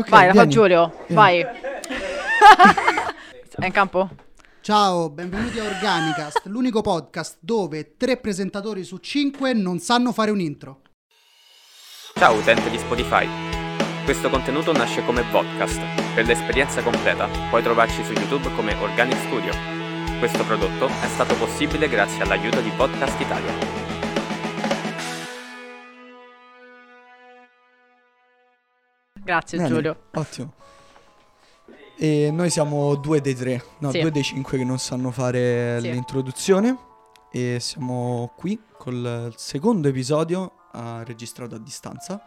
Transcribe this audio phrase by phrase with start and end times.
[0.00, 0.50] Ok, vai, la fa vieni.
[0.50, 0.92] Giulio.
[1.08, 1.44] Vai.
[3.60, 4.08] È in campo?
[4.62, 10.40] Ciao, benvenuti a Organicast, l'unico podcast dove tre presentatori su cinque non sanno fare un
[10.40, 10.80] intro.
[12.14, 13.28] Ciao utente di Spotify.
[14.04, 15.80] Questo contenuto nasce come podcast.
[16.14, 19.52] Per l'esperienza completa puoi trovarci su YouTube come Organic Studio.
[20.18, 23.89] Questo prodotto è stato possibile grazie all'aiuto di Podcast Italia.
[29.22, 29.96] Grazie Bene, Giulio.
[30.14, 30.52] Ottimo.
[31.96, 34.00] E noi siamo due dei tre, no, Sì.
[34.00, 35.90] due dei cinque che non sanno fare Sì.
[35.90, 36.76] l'introduzione.
[37.30, 42.20] E siamo qui col secondo episodio ah, registrato a distanza.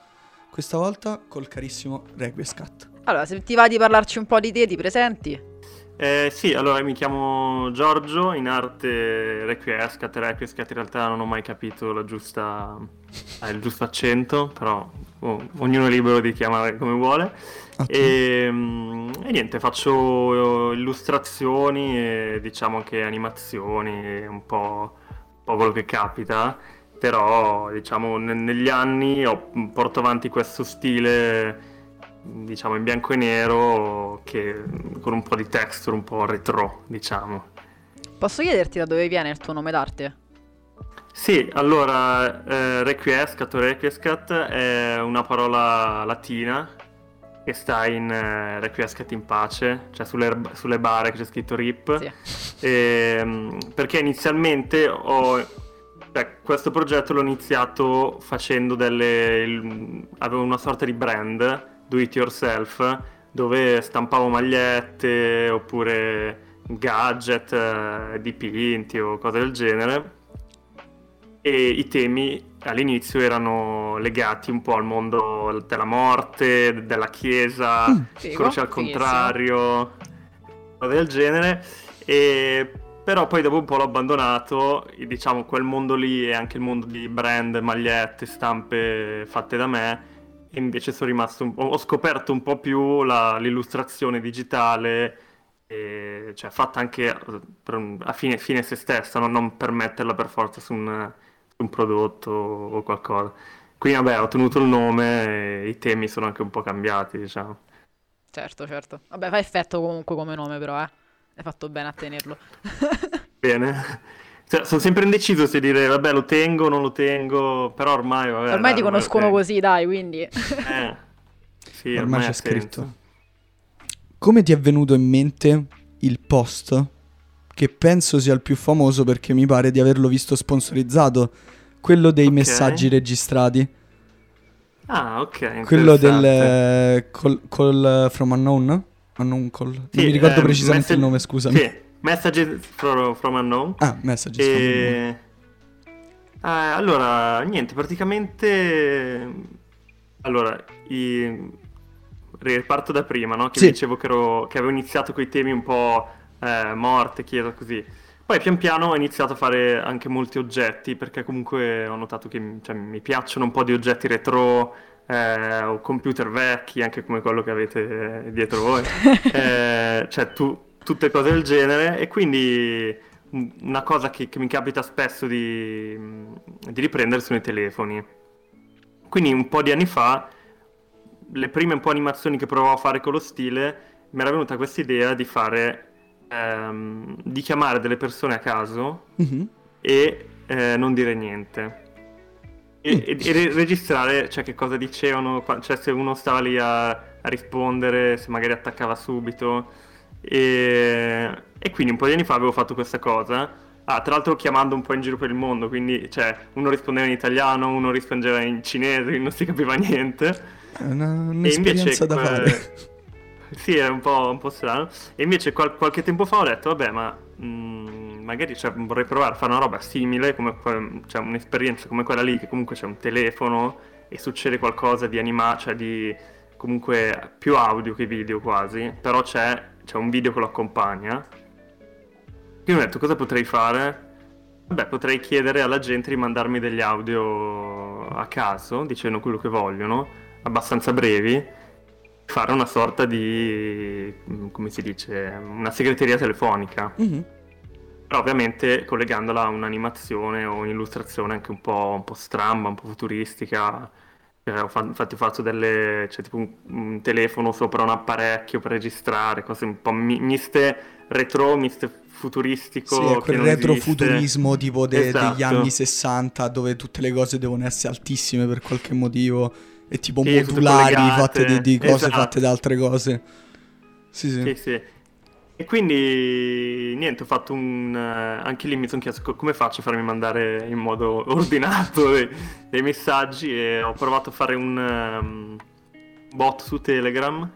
[0.49, 2.89] Questa volta col carissimo Requiescat.
[3.05, 5.51] Allora, se ti va di parlarci un po' di te, ti presenti?
[5.97, 11.41] Eh, sì, allora mi chiamo Giorgio, in arte Requiescat, Requiescat in realtà non ho mai
[11.41, 12.77] capito la giusta,
[13.43, 14.89] eh, il giusto accento, però
[15.23, 17.33] oh, ognuno è libero di chiamare come vuole.
[17.87, 25.55] E, mm, e niente, faccio eh, illustrazioni e diciamo anche animazioni, un po', un po'
[25.55, 26.57] quello che capita,
[26.99, 31.71] però diciamo ne- negli anni ho, porto avanti questo stile
[32.25, 34.63] diciamo in bianco e nero che
[35.01, 37.51] con un po' di texture un po' retro, diciamo.
[38.17, 40.22] Posso chiederti da dove viene il tuo nome d'arte?
[41.15, 46.67] Sì, allora eh, Requiescat o Requiescat è una parola latina
[47.45, 51.97] che sta in eh, Requiescat in pace, cioè sulle, sulle bare che c'è scritto RIP.
[52.25, 52.65] Sì.
[52.67, 55.37] Ehm, perché inizialmente ho
[56.11, 62.15] cioè, questo progetto l'ho iniziato facendo delle il- avevo una sorta di brand do it
[62.15, 62.99] yourself
[63.31, 70.21] dove stampavo magliette oppure gadget eh, dipinti o cose del genere
[71.45, 78.35] e i temi all'inizio erano legati un po' al mondo della morte, della chiesa, Figo,
[78.35, 79.91] croce al contrario,
[80.77, 81.61] cose del genere.
[82.05, 82.71] E
[83.03, 86.63] però poi dopo un po' l'ho abbandonato, e diciamo quel mondo lì e anche il
[86.63, 90.11] mondo di brand, magliette, stampe fatte da me.
[90.49, 95.17] E invece sono rimasto un po', ho scoperto un po' più la- l'illustrazione digitale,
[95.67, 99.27] e- cioè fatta anche eh, per a fine, fine se stessa, no?
[99.27, 101.32] non per metterla per forza su un, su
[101.63, 103.33] un prodotto o qualcosa.
[103.77, 107.57] Quindi vabbè, ho tenuto il nome e i temi sono anche un po' cambiati, diciamo.
[108.31, 109.01] Certo, certo.
[109.09, 110.89] Vabbè, fa effetto comunque come nome, però, eh.
[111.35, 112.37] Hai fatto bene a tenerlo.
[113.39, 114.01] Bene.
[114.47, 118.31] Cioè, sono sempre indeciso se dire vabbè lo tengo o non lo tengo, però ormai
[118.31, 119.37] vabbè, Ormai dai, ti conoscono tengo.
[119.37, 120.27] così, dai, quindi.
[120.65, 120.97] Eh,
[121.71, 122.33] sì, Ormai c'è ha senso.
[122.33, 122.93] scritto.
[124.17, 125.65] Come ti è venuto in mente
[125.99, 126.85] il post?
[127.53, 131.31] Che penso sia il più famoso perché mi pare di averlo visto sponsorizzato.
[131.79, 132.31] Quello dei Ok.
[132.33, 133.67] messaggi registrati.
[134.87, 135.61] Ah, ok.
[135.63, 138.83] Quello del eh, call, call from unknown?
[139.17, 139.71] Unknown call.
[139.73, 141.57] non Sì, mi ricordo eh, precisamente message- il nome, scusami.
[141.57, 141.71] Sì,
[142.01, 143.75] Messages from, from Unknown.
[143.77, 144.93] Ah, messages from unknown.
[144.93, 145.19] E...
[146.41, 149.31] Eh, allora, niente, praticamente...
[150.21, 151.49] Allora, i...
[152.39, 153.49] riparto da prima, no?
[153.49, 153.67] Che Sì.
[153.67, 154.47] dicevo che, ero...
[154.47, 156.07] che avevo iniziato con i temi un po'
[156.43, 157.83] eh, morte, chiesa, così.
[158.25, 162.59] Poi pian piano ho iniziato a fare anche molti oggetti, perché comunque ho notato che
[162.61, 164.75] cioè, mi piacciono un po' di oggetti retro,
[165.07, 168.83] eh, o computer vecchi, anche come quello che avete eh, dietro voi.
[169.33, 172.95] Eh, cioè, tu- tutte cose del genere, e quindi
[173.31, 178.03] un- una cosa che, che mi capita spesso di, di riprendere sono i telefoni.
[179.09, 180.27] Quindi un po' di anni fa,
[181.33, 184.57] le prime un po' animazioni che provavo a fare con lo stile, mi era venuta
[184.57, 185.92] questa idea di fare,
[186.33, 189.47] ehm, di chiamare delle persone a caso Mhm.
[189.81, 191.81] e eh, non dire niente.
[192.81, 196.89] E, e- e re- registrare, cioè, che cosa dicevano, cioè, se uno stava lì a,
[196.89, 199.67] a rispondere, se magari attaccava subito.
[200.21, 201.29] E,
[201.59, 203.61] e quindi un po' di anni fa avevo fatto questa cosa.
[203.85, 207.05] Ah, tra l'altro chiamando un po' in giro per il mondo, quindi, cioè, uno rispondeva
[207.05, 210.27] in italiano, uno rispondeva in cinese, quindi non si capiva niente.
[210.77, 212.91] È una- E un'esperienza da que- fare.
[213.57, 214.89] Sì, è un po', un po' strano.
[215.15, 219.33] E invece qual- qualche tempo fa ho detto, vabbè, ma mm, magari cioè, vorrei provare
[219.33, 220.55] a fare una roba simile, come
[221.07, 223.79] cioè, un'esperienza come quella lì, che comunque c'è un telefono
[224.09, 226.15] e succede qualcosa di animato, cioè di
[226.57, 231.25] comunque più audio che video quasi, però c'è, c'è un video che lo accompagna.
[232.63, 234.11] Quindi ho detto, cosa potrei fare?
[234.67, 240.07] Vabbè, potrei chiedere alla gente di mandarmi degli audio a caso, dicendo quello che vogliono,
[240.43, 241.45] abbastanza brevi,
[242.25, 244.13] fare una sorta di,
[244.51, 246.93] come si dice, una segreteria telefonica.
[246.97, 247.25] Mhm.
[248.07, 252.87] Però ovviamente collegandola a un'animazione o un'illustrazione anche un po', un po' stramba, un po'
[252.87, 253.89] futuristica.
[254.43, 259.65] Eh, infatti fatto delle, c'è tipo un, un telefono sopra un apparecchio per registrare, cose
[259.65, 260.75] un po' mi- miste
[261.07, 262.95] retro, miste futuristico.
[262.95, 265.31] Sì, è quel retrofuturismo tipo de- Esatto.
[265.33, 269.51] degli anni 60 dove tutte le cose devono essere altissime per qualche motivo
[269.93, 272.15] e tipo tutte modulari fatte di, di cose Esatto.
[272.15, 273.21] fatte da altre cose.
[274.09, 274.41] Sì, sì.
[274.41, 274.81] Sì, sì.
[275.55, 277.95] E quindi niente, ho fatto un...
[277.95, 282.09] eh, anche lì mi sono chiesto co- come faccio a farmi mandare in modo ordinato
[282.11, 282.27] dei,
[282.71, 285.57] dei messaggi e ho provato a fare un ehm,
[286.33, 287.47] bot su Telegram.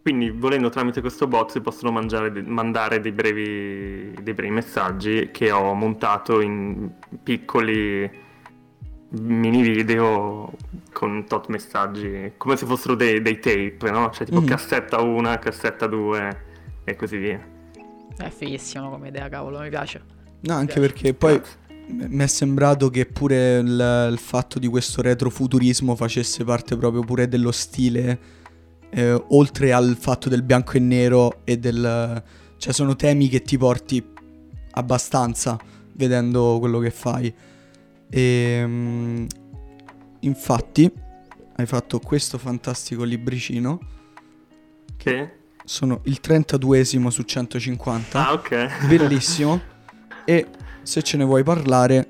[0.00, 5.50] Quindi volendo tramite questo bot si possono mangiare- mandare dei brevi, dei brevi messaggi che
[5.50, 6.92] ho montato in
[7.22, 8.24] piccoli
[9.10, 10.52] mini video
[10.92, 14.10] con tot messaggi, come se fossero dei, dei tape, no?
[14.10, 14.46] Cioè tipo Mhm.
[14.46, 16.36] cassetta 1, cassetta 2
[16.84, 17.40] e così via.
[18.16, 20.02] È fighissimo come idea, cavolo, mi piace.
[20.40, 21.40] No, anche perché poi
[21.88, 27.02] m- mi è sembrato che pure il, il fatto di questo retrofuturismo facesse parte proprio
[27.02, 28.18] pure dello stile,
[28.90, 32.22] eh, oltre al fatto del bianco e nero e del...
[32.56, 34.02] cioè sono temi che ti porti
[34.72, 35.58] abbastanza
[35.92, 37.32] vedendo quello che fai.
[38.20, 39.26] E, mm,
[40.20, 40.90] infatti
[41.56, 43.78] hai fatto questo fantastico libricino,
[44.96, 45.32] Che?
[45.62, 48.86] sono il 32esimo su 150 Ah, ok.
[48.88, 49.60] bellissimo.
[50.24, 50.46] E
[50.82, 52.08] se ce ne vuoi parlare,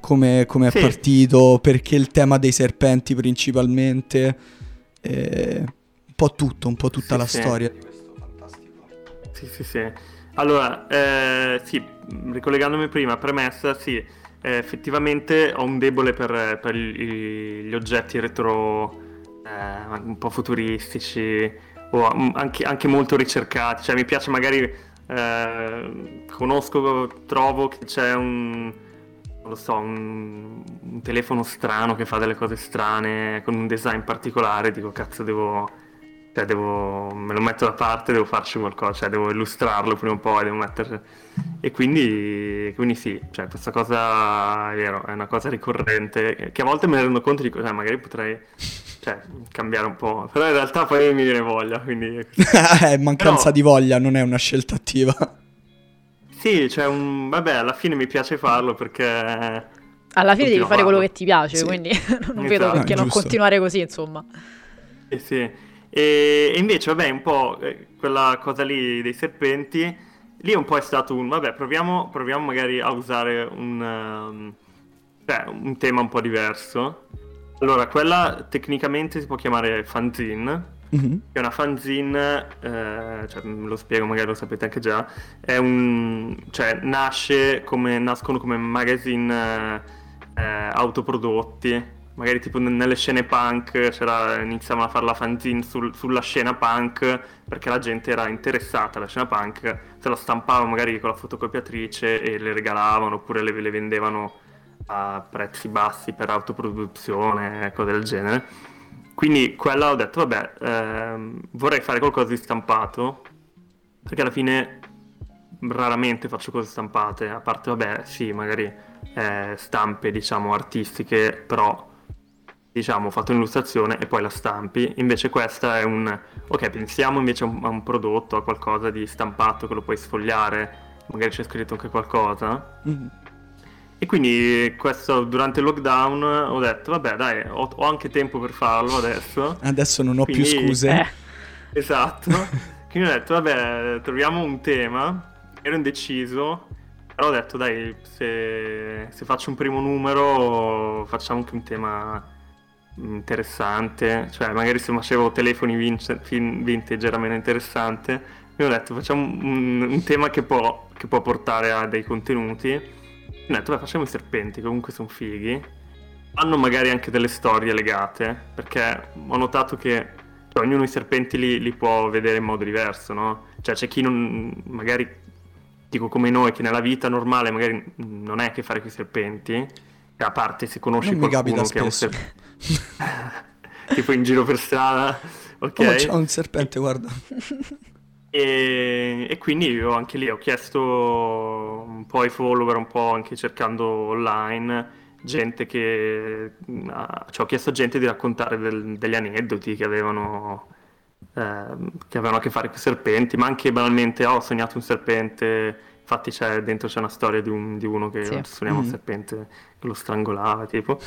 [0.00, 0.80] come, come è Sì.
[0.80, 4.36] partito, perché il tema dei serpenti principalmente,
[5.00, 7.38] eh, un po' tutto, un po' tutta Sì, la sì.
[7.40, 7.72] storia.
[9.32, 9.92] Sì, sì, sì.
[10.34, 11.80] Allora, eh, sì,
[12.32, 14.04] ricollegandomi prima, premessa, sì,
[14.40, 18.92] eh, effettivamente ho un debole per, per i- gli oggetti retro,
[19.44, 21.50] eh, un po' futuristici,
[21.90, 24.70] o anche, anche molto ricercati, cioè mi piace magari,
[25.06, 32.18] eh, conosco, trovo che c'è un, non lo so, un, un telefono strano che fa
[32.18, 35.68] delle cose strane, con un design particolare, dico, cazzo, devo
[36.38, 40.18] cioè devo, me lo metto da parte, devo farci qualcosa, cioè devo illustrarlo prima o
[40.18, 41.02] poi, devo mettere...
[41.60, 46.64] E quindi, quindi sì, cioè questa cosa è vero, è una cosa ricorrente, che a
[46.64, 48.38] volte me ne rendo conto di cioè magari potrei
[49.00, 49.20] cioè,
[49.50, 52.24] cambiare un po', però in realtà poi mi viene voglia, quindi...
[52.84, 55.14] Eh, mancanza Però- di voglia, non è una scelta attiva.
[56.38, 57.28] Sì, cioè un...
[57.30, 59.66] vabbè, alla fine mi piace farlo perché...
[60.12, 61.64] Alla fine devi fare quello che ti piace, Sì.
[61.64, 61.90] quindi
[62.32, 62.48] non Esatto.
[62.48, 63.20] vedo perché non Giusto.
[63.20, 64.24] continuare così, insomma.
[65.10, 65.66] Sì, sì.
[65.98, 69.96] E, e invece, vabbè, un po' eh, quella cosa lì dei serpenti,
[70.42, 74.54] lì un po' è stato un, vabbè, proviamo, proviamo magari a usare un, ehm,
[75.26, 77.06] cioè, un tema un po' diverso.
[77.58, 81.20] Allora, quella tecnicamente si può chiamare fanzine, Mhm.
[81.32, 85.04] che è una fanzine, eh, cioè, lo spiego, magari lo sapete anche già,
[85.40, 89.82] è un, cioè, nasce come, nascono come magazine
[90.36, 90.42] eh,
[90.72, 96.52] autoprodotti, magari tipo nelle scene punk c'era, iniziavano a fare la fanzine sul- sulla scena
[96.54, 101.14] punk perché la gente era interessata alla scena punk, se la stampavano magari con la
[101.16, 104.32] fotocopiatrice e le regalavano oppure le, le vendevano
[104.86, 108.46] a prezzi bassi per autoproduzione, cose del genere.
[109.14, 113.22] Quindi quella ho detto, vabbè, ehm, vorrei fare qualcosa di stampato,
[114.02, 114.80] perché alla fine
[115.60, 118.72] raramente faccio cose stampate, a parte, vabbè, sì, magari
[119.14, 121.87] eh, stampe, diciamo, artistiche, però,
[122.78, 124.94] diciamo, ho fatto un'illustrazione e poi la stampi.
[124.96, 129.06] Invece questa è un, ok, pensiamo invece a un, a un prodotto, a qualcosa di
[129.06, 132.80] stampato che lo puoi sfogliare, magari c'è scritto anche qualcosa.
[132.84, 133.10] Mhm.
[134.00, 138.50] E quindi questo durante il lockdown ho detto, vabbè dai, ho, ho anche tempo per
[138.52, 139.58] farlo adesso.
[139.60, 140.90] Adesso non ho più Quindi- scuse.
[140.90, 141.06] Eh,
[141.80, 142.30] Esatto.
[142.90, 145.32] Quindi ho detto, vabbè, troviamo un tema.
[145.60, 146.68] Ero indeciso,
[147.12, 152.24] però ho detto, dai, se, se faccio un primo numero facciamo anche un tema
[153.02, 154.28] interessante.
[154.30, 158.20] Cioè, magari se facevo telefoni vintage era meno interessante.
[158.54, 162.72] Quindi ho detto, facciamo un, un tema che può, che può portare a dei contenuti.
[162.72, 165.76] Ho detto, beh, facciamo i serpenti, comunque sono fighi.
[166.34, 170.06] Hanno magari anche delle storie legate, perché ho notato che
[170.52, 173.46] cioè, ognuno i serpenti li, li può vedere in modo diverso, no?
[173.60, 175.08] Cioè c'è chi non, magari,
[175.88, 179.54] dico come noi, che nella vita normale magari non è che fare con i serpenti,
[179.54, 182.18] e a parte se conosci Non mi qualcuno che è un spesso.
[182.18, 182.47] serpente,
[183.94, 185.18] tipo in giro per strada,
[185.58, 185.78] ok?
[185.80, 187.08] Oh, c'ho un serpente, guarda.
[188.30, 193.36] E, e quindi ho anche lì ho chiesto un po' ai follower, un po' anche
[193.36, 196.52] cercando online, gente che...
[196.88, 200.68] ah, cioè ho chiesto a gente di raccontare del- degli aneddoti che avevano,
[201.34, 204.76] ehm, che avevano a che fare con i serpenti, ma anche banalmente "Oh, ho sognato
[204.76, 208.40] un serpente, infatti c'è, dentro c'è una storia di, un- di uno che Sì.
[208.44, 208.90] sognava un Mhm.
[208.90, 209.46] serpente
[209.78, 210.98] che lo strangolava, tipo.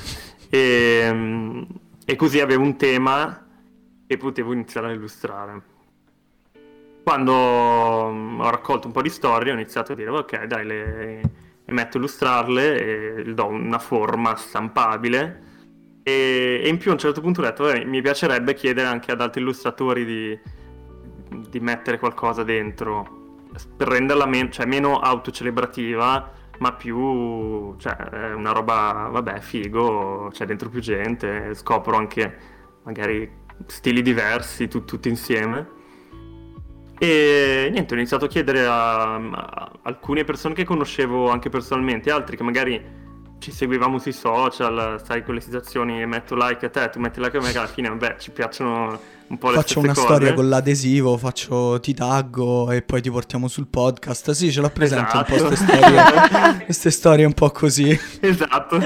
[0.48, 1.62] E, mm,
[2.06, 3.48] e così avevo un tema
[4.06, 5.62] e potevo iniziare a illustrare.
[7.04, 7.34] Quando
[8.14, 11.22] mm, ho raccolto un po' di storie ho iniziato a dire ok dai le,
[11.66, 15.50] le metto a illustrarle e do una forma stampabile
[16.04, 19.12] e, e, in più a un certo punto ho detto eh, mi piacerebbe chiedere anche
[19.12, 20.40] ad altri illustratori di,
[21.50, 23.20] di mettere qualcosa dentro
[23.76, 30.70] per renderla men- cioè, meno autocelebrativa ma più cioè, una roba vabbè figo c'è dentro
[30.70, 32.38] più gente scopro anche
[32.84, 35.80] magari stili diversi tut- tutti insieme.
[36.98, 42.38] E niente, ho iniziato a chiedere a, a, alcune persone che conoscevo anche personalmente, altri
[42.38, 42.80] che magari
[43.42, 47.36] ci seguivamo sui social, sai, con le situazioni, metto like a te, tu metti like
[47.36, 50.02] a me, che alla fine, vabbè, ci piacciono un po' le faccio una cose.
[50.02, 54.30] storia con l'adesivo, faccio ti taggo e poi ti portiamo sul podcast.
[54.32, 55.34] Sì, ce l'ho presente esatto.
[55.34, 56.28] un po' queste Esatto.
[56.28, 58.00] storie, queste storie un po' così.
[58.20, 58.80] Esatto.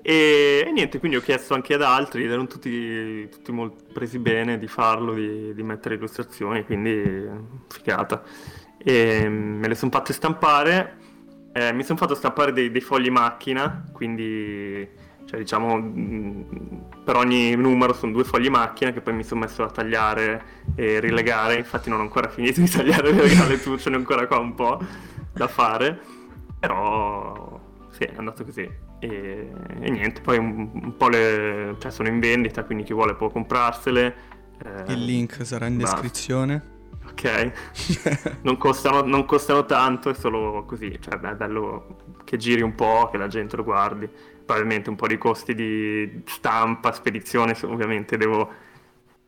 [0.00, 4.56] E, e, niente, quindi ho chiesto anche ad altri, erano tutti, tutti molto presi bene
[4.58, 7.28] di farlo, di, di mettere illustrazioni, quindi
[7.68, 8.22] figata.
[8.78, 10.96] E me le sono fatte stampare,
[11.56, 14.86] eh, mi sono fatto stampare dei, dei, fogli macchina, quindi
[15.24, 16.44] cioè, diciamo
[17.02, 20.42] per ogni numero sono due fogli macchina che poi mi sono messo a tagliare
[20.74, 24.26] e rilegare, infatti non ho ancora finito di tagliare e rilegare tutto, ce n'è ancora
[24.26, 24.78] qua un po'
[25.32, 25.98] da fare,
[26.60, 27.58] però
[27.88, 28.70] sì, è andato così.
[28.98, 31.76] E, e, niente, poi un, un, po' le...
[31.78, 34.14] cioè sono in vendita, quindi chi vuole può comprarsele.
[34.62, 36.00] Eh, Il link sarà in basta.
[36.00, 36.74] descrizione.
[37.26, 42.74] Ok, non, costano, non, costano, tanto, è solo così, cioè è bello che giri un
[42.74, 44.08] po', che la gente lo guardi.
[44.44, 48.48] Probabilmente un po' di costi di stampa, spedizione, ovviamente devo,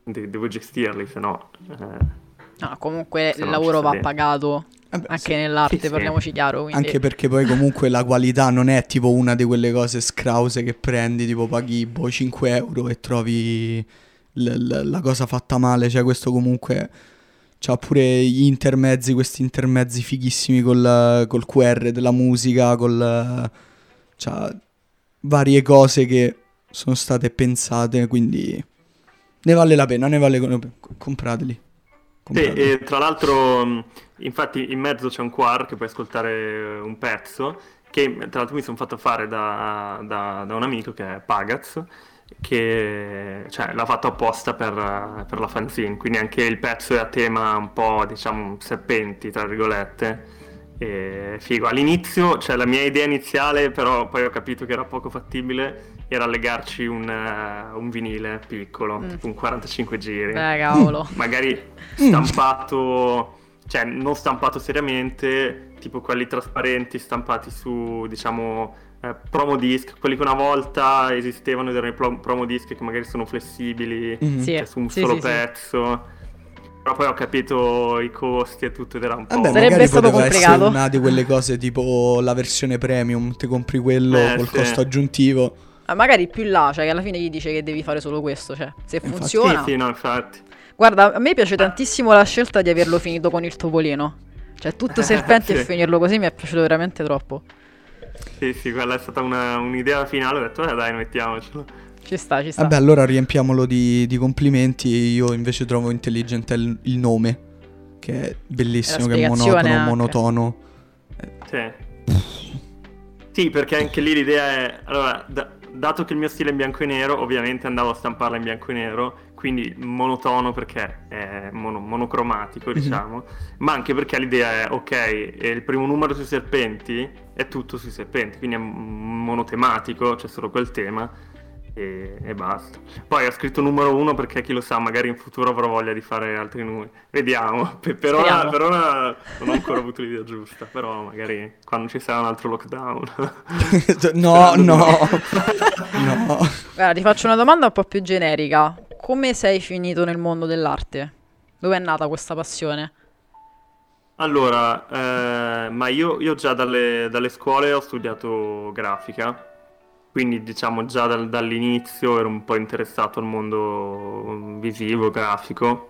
[0.03, 1.49] de- devo gestirli, se no...
[1.69, 1.75] Eh,
[2.59, 6.63] no, comunque il lavoro va pagato Vabbè, anche sì, nell'arte, sì, parliamoci chiaro.
[6.63, 6.85] Quindi...
[6.85, 10.73] Anche perché poi comunque la qualità non è tipo una di quelle cose scrause che
[10.73, 13.85] prendi, tipo paghi boh, 5 euro e trovi
[14.33, 15.89] l- l- la cosa fatta male.
[15.89, 16.89] Cioè questo comunque
[17.59, 23.51] c'ha pure gli intermezzi, questi intermezzi fighissimi col, col QR della musica, col...
[24.17, 24.59] c'ha
[25.21, 26.35] varie cose che
[26.71, 28.63] sono state pensate, quindi
[29.41, 30.59] ne vale la pena, ne vale
[30.97, 31.61] comprateli.
[32.31, 33.83] Sì, e tra l'altro,
[34.17, 37.59] infatti, in mezzo c'è un QR che puoi ascoltare un pezzo.
[37.89, 41.83] Che tra l'altro mi sono fatto fare da, da, da, un amico che è Pagaz,
[42.41, 45.97] che cioè, l'ha fatto apposta per, per, la fanzine.
[45.97, 50.37] Quindi anche il pezzo è a tema un po', diciamo, serpenti, tra virgolette.
[50.77, 51.67] E figo.
[51.67, 56.25] All'inizio, cioè la mia idea iniziale, però poi ho capito che era poco fattibile, era
[56.25, 59.09] legarci un, un vinile piccolo, mm.
[59.23, 60.31] un 45 giri.
[60.31, 61.07] Eh, cavolo.
[61.15, 61.61] Magari
[61.95, 70.15] stampato, cioè non stampato seriamente, tipo quelli trasparenti stampati su, diciamo, eh, promo disc, quelli
[70.15, 74.39] che una volta esistevano ed erano i promo disc che magari sono flessibili, mm.
[74.39, 75.85] sì, cioè, su un sì, solo sì, pezzo.
[75.85, 76.17] Sì.
[76.81, 79.35] Però poi ho capito i costi e tutto ed era un po'...
[79.35, 80.67] Vabbè, Sarebbe stato complicato.
[80.67, 84.55] una di quelle cose tipo la versione premium, ti compri quello Eh, col sì.
[84.55, 85.55] costo aggiuntivo.
[85.85, 88.55] Ah, magari più là, cioè che alla fine gli dice che devi fare solo questo,
[88.55, 89.63] cioè se Infatti- funziona.
[89.63, 90.39] Sì, sì, no, infatti.
[90.75, 94.15] Guarda, a me piace tantissimo la scelta di averlo finito con il topolino.
[94.57, 95.63] Cioè tutto serpenti e Sì.
[95.71, 97.41] finirlo così mi è piaciuto veramente troppo.
[98.37, 101.65] Sì, sì, quella è stata una- un'idea finale, ho detto, eh dai, mettiamocelo.
[102.03, 102.61] Ci sta, ci sta.
[102.63, 104.87] Vabbè, allora riempiamolo di, di complimenti.
[104.89, 107.39] Io invece trovo intelligente il, il nome,
[107.99, 109.89] che è bellissimo, che è monotono, anche.
[109.89, 110.55] monotono.
[111.49, 111.87] Sì.
[113.31, 114.79] Sì, perché anche lì l'idea è...
[114.85, 117.93] Allora, da- dato che il mio stile è in bianco e nero, ovviamente andavo a
[117.93, 123.23] stamparla in bianco e nero, quindi monotono perché è mono- monocromatico, diciamo,
[123.59, 128.37] ma anche perché l'idea è, ok, il primo numero sui serpenti è tutto sui serpenti,
[128.37, 131.09] quindi è monotematico, c'è solo quel tema
[131.73, 132.79] e, e basta.
[133.07, 136.01] Poi ho scritto numero uno perché chi lo sa, magari in futuro avrò voglia di
[136.01, 136.89] fare altri numeri.
[137.09, 137.77] Vediamo.
[137.79, 142.01] Per, per ora, per ora non ho ancora avuto l'idea giusta, però magari quando ci
[142.01, 143.03] sarà un altro lockdown.
[144.15, 146.37] no, no, no.
[146.75, 148.75] Guarda, ti faccio una domanda un po' più generica.
[149.01, 151.13] Come sei finito nel mondo dell'arte?
[151.57, 152.91] Dove è nata questa passione?
[154.17, 159.47] Allora, eh, ma io, io già dalle, dalle scuole ho studiato grafica,
[160.11, 165.89] quindi diciamo già dal- dall'inizio ero un po' interessato al mondo visivo, grafico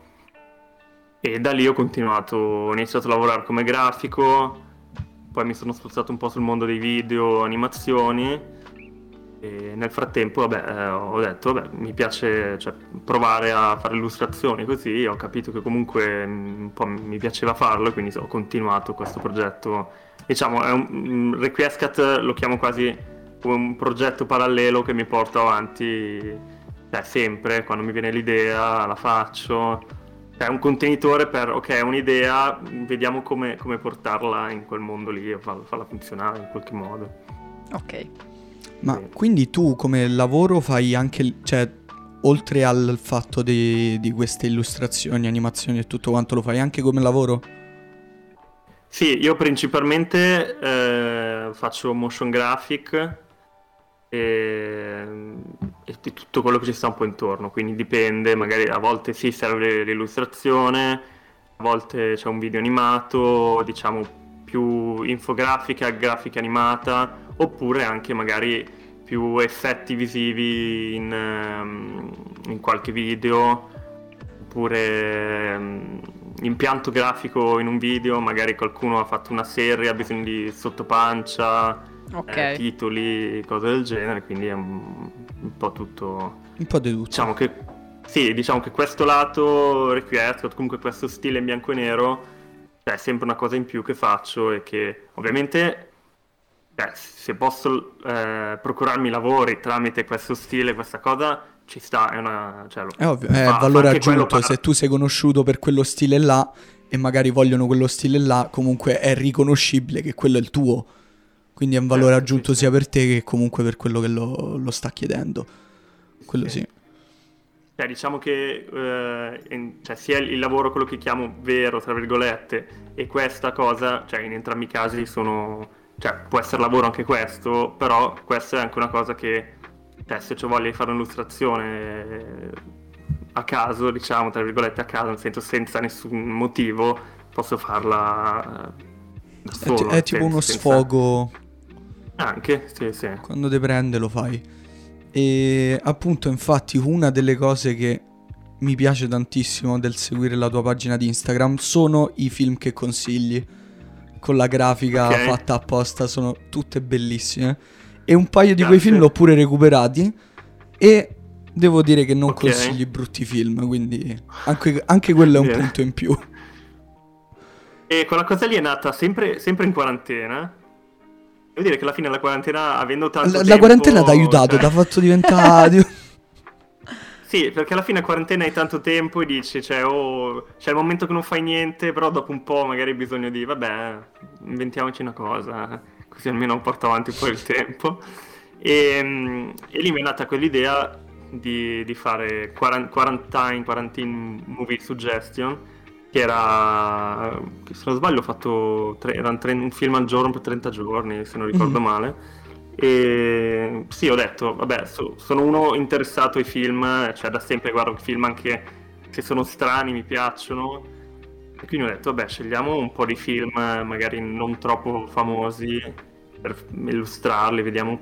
[1.20, 4.62] e da lì ho continuato, ho iniziato a lavorare come grafico,
[5.32, 8.40] poi mi sono spostato un po' sul mondo dei video, animazioni
[9.42, 14.66] e nel frattempo vabbè, eh, ho detto vabbè, mi piace cioè, provare a fare illustrazioni
[14.66, 19.20] così, ho capito che comunque mm, un po' mi piaceva farlo quindi ho continuato questo
[19.20, 19.92] progetto.
[20.26, 22.96] Diciamo, è un, mm, Requiescat lo chiamo quasi
[23.42, 26.58] come un progetto parallelo che mi porta avanti
[26.92, 29.82] cioè sempre, quando mi viene l'idea la faccio.
[30.36, 35.38] È un contenitore per, ok, un'idea, vediamo come, come portarla in quel mondo lì e
[35.38, 37.14] farla funzionare in qualche modo.
[37.74, 38.29] Ok.
[38.82, 41.70] Ma quindi tu come lavoro fai anche, cioè,
[42.22, 47.02] oltre al fatto di, di, queste illustrazioni, animazioni e tutto quanto, lo fai anche come
[47.02, 47.42] lavoro?
[48.88, 53.18] Sì, io principalmente eh, faccio motion graphic
[54.10, 55.08] e,
[55.86, 59.32] e, tutto quello che ci sta un po' intorno, quindi dipende, magari a volte sì
[59.32, 61.02] serve l'illustrazione,
[61.58, 68.66] a volte c'è un video animato, diciamo più infografica, grafica animata, oppure anche magari
[69.04, 72.12] più effetti visivi in, ehm,
[72.50, 73.70] in qualche video,
[74.42, 76.00] oppure um,
[76.42, 81.82] impianto grafico in un video, magari qualcuno ha fatto una serie, ha bisogno di sottopancia,
[82.14, 82.54] okay.
[82.54, 85.10] eh, titoli, cose del genere, quindi è un,
[85.42, 86.42] un po' tutto...
[86.58, 87.04] Un po' tutto.
[87.06, 87.52] Diciamo che,
[88.06, 92.26] sì, diciamo che questo lato Requiescat, comunque questo stile in bianco e nero,
[92.84, 95.89] cioè, è sempre una cosa in più che faccio e che ovviamente
[96.80, 102.68] Beh, se posso eh, procurarmi lavori tramite questo stile, questa cosa, ci sta, è una...
[102.70, 106.50] Cioè, è ovvio, è fa, valore aggiunto, se tu sei conosciuto per quello stile là
[106.88, 110.86] e magari vogliono quello stile là, comunque è riconoscibile che quello è il tuo.
[111.54, 112.74] Quindi è un valore certo, aggiunto sì, sia sì.
[112.74, 115.46] per te che comunque per quello che lo, lo sta chiedendo.
[116.24, 116.60] Quello sì.
[116.60, 116.68] sì.
[117.76, 122.94] Cioè, diciamo che eh, in, cioè, sia il lavoro, quello che chiamo vero, tra virgolette,
[122.96, 125.76] e questa cosa, cioè in entrambi i casi sono...
[126.00, 129.56] Cioè, può essere lavoro anche questo, però questa è anche una cosa che,
[130.08, 132.52] cioè, se ho voglia di fare un'illustrazione
[133.34, 136.98] a caso, diciamo, tra virgolette a caso, nel senso senza nessun motivo,
[137.34, 138.84] posso farla eh,
[139.44, 139.90] da solo.
[139.90, 140.60] È, è tipo uno senza...
[140.60, 141.32] sfogo
[142.16, 143.10] anche, sì, sì.
[143.22, 144.42] Quando ti prende lo fai.
[145.12, 148.02] E appunto, infatti, una delle cose che
[148.60, 153.46] mi piace tantissimo del seguire la tua pagina di Instagram sono i film che consigli.
[154.20, 155.26] Con la grafica okay.
[155.26, 157.58] fatta apposta, sono tutte bellissime.
[158.06, 158.68] E un paio di Grazie.
[158.68, 160.14] quei film l'ho pure recuperati.
[160.78, 161.16] E
[161.54, 162.52] devo dire che non okay.
[162.52, 165.60] consigli brutti film, quindi anche, anche quello è un Bene.
[165.60, 166.18] punto in più.
[167.88, 170.54] E quella cosa lì è nata sempre, sempre in quarantena.
[171.54, 173.50] Devo dire che alla fine della quarantena, avendo tanto la, tempo...
[173.50, 174.60] La quarantena ti ha aiutato, cioè...
[174.60, 175.88] ti ha fatto diventare...
[177.30, 180.76] sì, perché alla fine a quarantena hai tanto tempo e dici, cioè, oh, c'è il
[180.76, 184.00] momento che non fai niente, però dopo un po' magari hai bisogno di, vabbè,
[184.46, 188.00] inventiamoci una cosa, così almeno porto avanti un po' il tempo.
[188.58, 195.56] E, mm, e lì mi è nata quell'idea di, di fare quarantine, quarantine movie suggestion,
[196.10, 197.40] che era,
[197.72, 201.24] se non sbaglio, ho fatto tre, erano tre, un film al giorno per 30 giorni,
[201.26, 201.84] se non ricordo mm.
[201.84, 202.16] male.
[202.82, 207.98] E sì, ho detto, vabbè, so, sono uno interessato ai film, cioè da sempre guardo
[207.98, 208.64] film anche
[209.10, 210.84] se sono strani, mi piacciono.
[211.62, 215.82] E quindi ho detto, vabbè, scegliamo un po' di film magari non troppo famosi
[216.40, 218.00] per illustrarli, vediamo.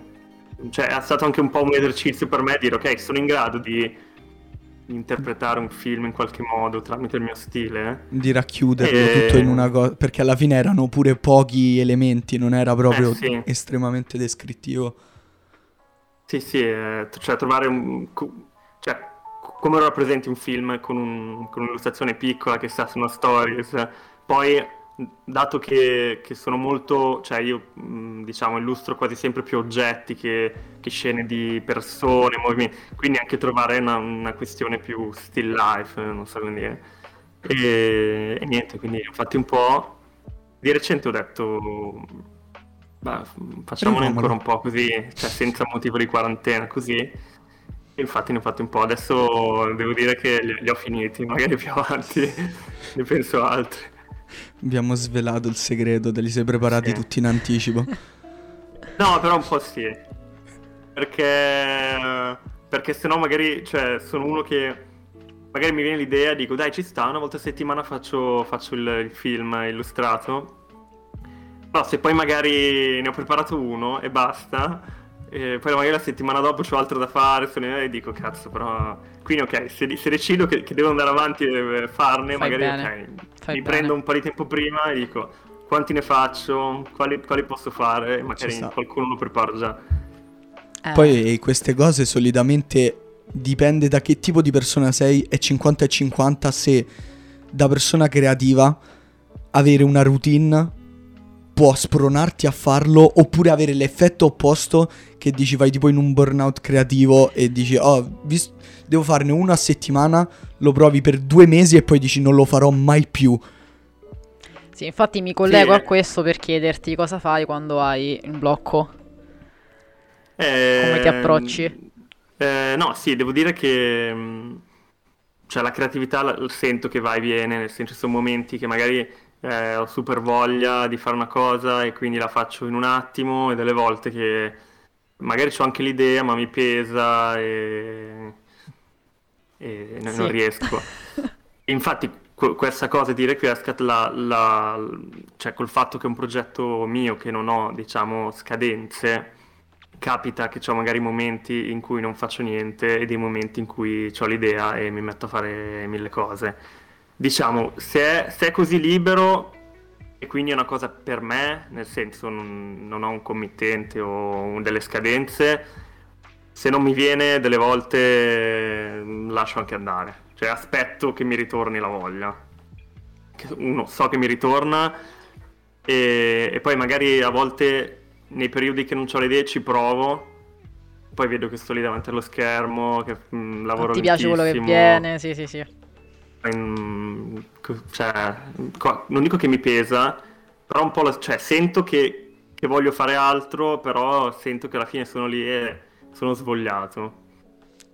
[0.70, 3.58] Cioè, è stato anche un po' un esercizio per me dire, ok, sono in grado
[3.58, 4.06] di
[4.88, 8.06] interpretare un film in qualche modo tramite il mio stile.
[8.10, 9.28] Di racchiuderlo e...
[9.28, 13.16] tutto in una cosa, perché alla fine erano pure pochi elementi, non era proprio eh,
[13.16, 13.42] sì.
[13.46, 14.96] estremamente descrittivo.
[16.26, 18.08] Sì, sì, eh, cioè trovare un...
[18.80, 19.00] cioè,
[19.60, 23.88] come rappresenti un film con, un, con un'illustrazione piccola che sta su una stories,
[24.26, 24.76] poi
[25.24, 27.68] dato che, che, sono molto, cioè io
[28.24, 33.78] diciamo illustro quasi sempre più oggetti che, che scene di persone, movimenti, quindi anche trovare
[33.78, 36.84] una, una, questione più still life, non so come dire.
[37.42, 40.00] E, e, niente, quindi infatti un po',
[40.60, 42.06] di recente ho detto,
[43.00, 43.22] beh,
[43.66, 46.96] facciamone ancora un po' così, cioè senza motivo di quarantena, così.
[46.96, 51.26] E infatti ne ho fatti un po', adesso devo dire che li, li ho finiti,
[51.26, 52.22] magari più avanti
[52.96, 53.96] ne penso altri.
[54.64, 56.96] Abbiamo svelato il segreto, te li sei preparati sì.
[56.96, 57.86] tutti in anticipo.
[58.98, 59.84] No, però un po' sì.
[60.92, 62.36] Perché,
[62.68, 64.76] perché sennò magari, cioè, sono uno che
[65.52, 68.88] magari mi viene l'idea, dico dai ci sta, una volta a settimana faccio, faccio il,
[68.88, 70.66] il, film illustrato.
[71.70, 74.82] Però se poi magari ne ho preparato uno e basta,
[75.30, 78.98] e poi magari la settimana dopo ho altro da fare, sono e dico cazzo però...
[79.28, 83.08] Quindi ok, se, se decido che, che, devo andare avanti e farne, Fai magari okay,
[83.08, 83.62] mi bene.
[83.62, 85.30] prendo un po' di tempo prima e dico
[85.68, 89.78] quanti ne faccio, quali, quali posso fare, magari qualcuno lo preparo già.
[90.82, 90.92] Eh.
[90.94, 96.52] Poi queste cose solitamente dipende da che tipo di persona sei, è 50 e 50
[96.52, 96.86] se
[97.52, 98.80] da persona creativa
[99.52, 100.72] avere una routine
[101.58, 106.62] può spronarti a farlo oppure avere l'effetto opposto che dici vai tipo in un burnout
[106.62, 108.52] creativo e dici oh vis-
[108.86, 112.46] devo farne uno a settimana, lo provi per due mesi e poi dici non lo
[112.46, 113.36] farò mai più.
[114.72, 115.80] Sì, infatti mi collego Sì.
[115.80, 118.90] a questo per chiederti cosa fai quando hai il blocco.
[120.36, 121.92] Come ti approcci?
[122.38, 124.62] Eh, no, sì, devo dire che mh,
[125.48, 128.68] cioè, la creatività la- sento che va e viene, nel senso ci sono momenti che
[128.68, 129.08] magari
[129.42, 133.52] eh, ho super voglia di fare una cosa e quindi la faccio in un attimo
[133.52, 134.54] e delle volte che
[135.18, 138.34] magari ho anche l'idea ma mi pesa e,
[139.58, 140.16] e non, Sì.
[140.16, 140.90] non riesco.
[141.66, 144.80] Infatti que- questa cosa di Requiescat, la, la-
[145.38, 149.34] cioè col fatto che è un progetto mio che non ho, diciamo, scadenze,
[150.00, 154.12] capita che ho magari momenti in cui non faccio niente e dei momenti in cui
[154.18, 156.56] ho l'idea e mi metto a fare mille cose.
[157.20, 159.54] Diciamo, se è, se è così libero
[160.20, 164.62] e quindi è una cosa per me, nel senso non, non ho un committente o
[164.62, 165.66] delle scadenze,
[166.52, 171.80] se non mi viene delle volte eh, lascio anche andare, cioè aspetto che mi ritorni
[171.80, 172.46] la voglia.
[173.58, 174.92] Uno, so che mi ritorna
[175.86, 180.36] e, e poi magari a volte nei periodi che non ho le idee ci provo,
[181.14, 184.60] poi vedo che sto lì davanti allo schermo, che mm, lavoro ti piace quello che
[184.60, 185.64] viene, sì, sì, sì.
[187.62, 188.36] Co- cioè,
[189.08, 190.20] non dico che mi pesa,
[190.66, 194.86] però un po' la- cioè, sento che, che voglio fare altro, però sento che alla
[194.86, 195.80] fine sono lì e
[196.12, 197.26] sono svogliato.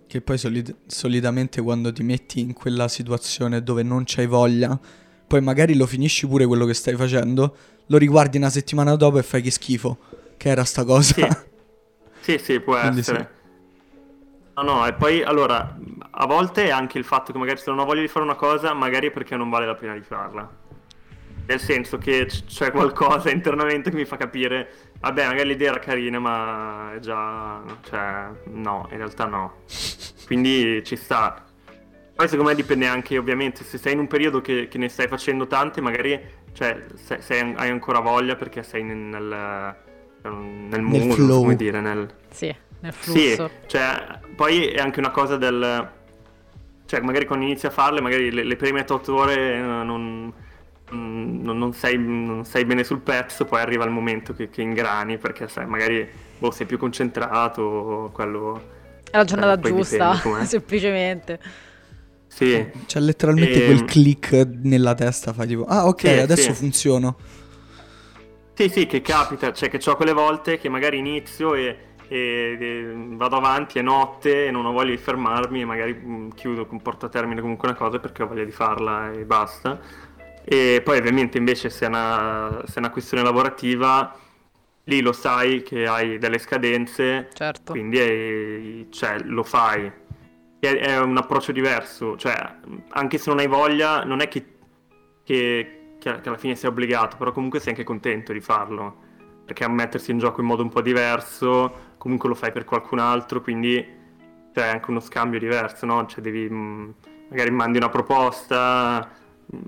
[0.06, 4.78] Che poi solid- solitamente quando ti metti in quella situazione dove non c'hai voglia,
[5.26, 9.22] poi magari lo finisci pure quello che stai facendo, lo riguardi una settimana dopo e
[9.22, 9.98] fai che schifo.
[10.36, 11.14] Che era sta cosa.
[11.14, 11.26] Sì.
[12.20, 13.30] Sì, sì, può Quindi essere.
[14.56, 15.76] No, no, e poi allora,
[16.10, 18.36] a volte è anche il fatto che magari se non ho voglia di fare una
[18.36, 20.48] cosa, magari è perché non vale la pena di farla.
[21.46, 25.80] Nel senso che c- c'è qualcosa internamente che mi fa capire, vabbè, magari l'idea era
[25.80, 29.54] carina, ma è già, cioè, no, in realtà no.
[30.26, 31.44] Quindi ci sta.
[32.14, 35.08] Poi secondo me dipende anche, ovviamente, se sei in un periodo che, che ne stai
[35.08, 36.18] facendo tante, magari,
[36.52, 41.40] cioè, se- sei- hai ancora voglia perché sei nel, nel, nel mood, flow.
[41.42, 42.08] come dire, nel...
[42.30, 42.54] Sì,
[42.84, 43.50] nel Sì, flusso.
[43.66, 45.90] cioè, poi è anche una cosa del...
[46.86, 50.32] Cioè, magari quando inizi a farle, magari le, le prime 8 ore eh, non,
[50.90, 55.18] non, non sei, non sei bene sul pezzo, poi arriva il momento che, che ingrani,
[55.18, 58.72] perché sai, magari boh, sei più concentrato, quello...
[59.10, 61.40] È la giornata Eh, giusta, dipende semplicemente.
[62.26, 63.64] Sì, C'è letteralmente Ehm.
[63.64, 66.52] quel click nella testa, fai tipo, ah ok, Sì, adesso sì.
[66.52, 67.16] funziono.
[68.56, 72.92] Sì, sì, che capita, cioè che ho quelle volte che magari inizio e, e- e
[73.16, 77.06] vado avanti, è notte e non ho voglia di fermarmi e magari mm, chiudo, porto
[77.06, 79.78] a termine comunque una cosa perché ho voglia di farla e basta.
[80.44, 84.14] E poi ovviamente invece se è una, se è una questione lavorativa,
[84.84, 87.72] lì lo sai che hai delle scadenze, Certo.
[87.72, 89.90] quindi è- cioè, lo fai.
[90.60, 92.34] È, è un approccio diverso, cioè
[92.90, 94.44] anche se non hai voglia, non è che,
[95.24, 98.96] che- che- che alla fine sei obbligato, però comunque sei anche contento di farlo,
[99.46, 102.98] perché a mettersi in gioco in modo un po' diverso, comunque lo fai per qualcun
[102.98, 103.82] altro, quindi
[104.52, 106.04] c'è anche uno scambio diverso, no?
[106.04, 106.94] Cioè devi, mh,
[107.30, 109.08] magari mandi una proposta,
[109.46, 109.58] mh,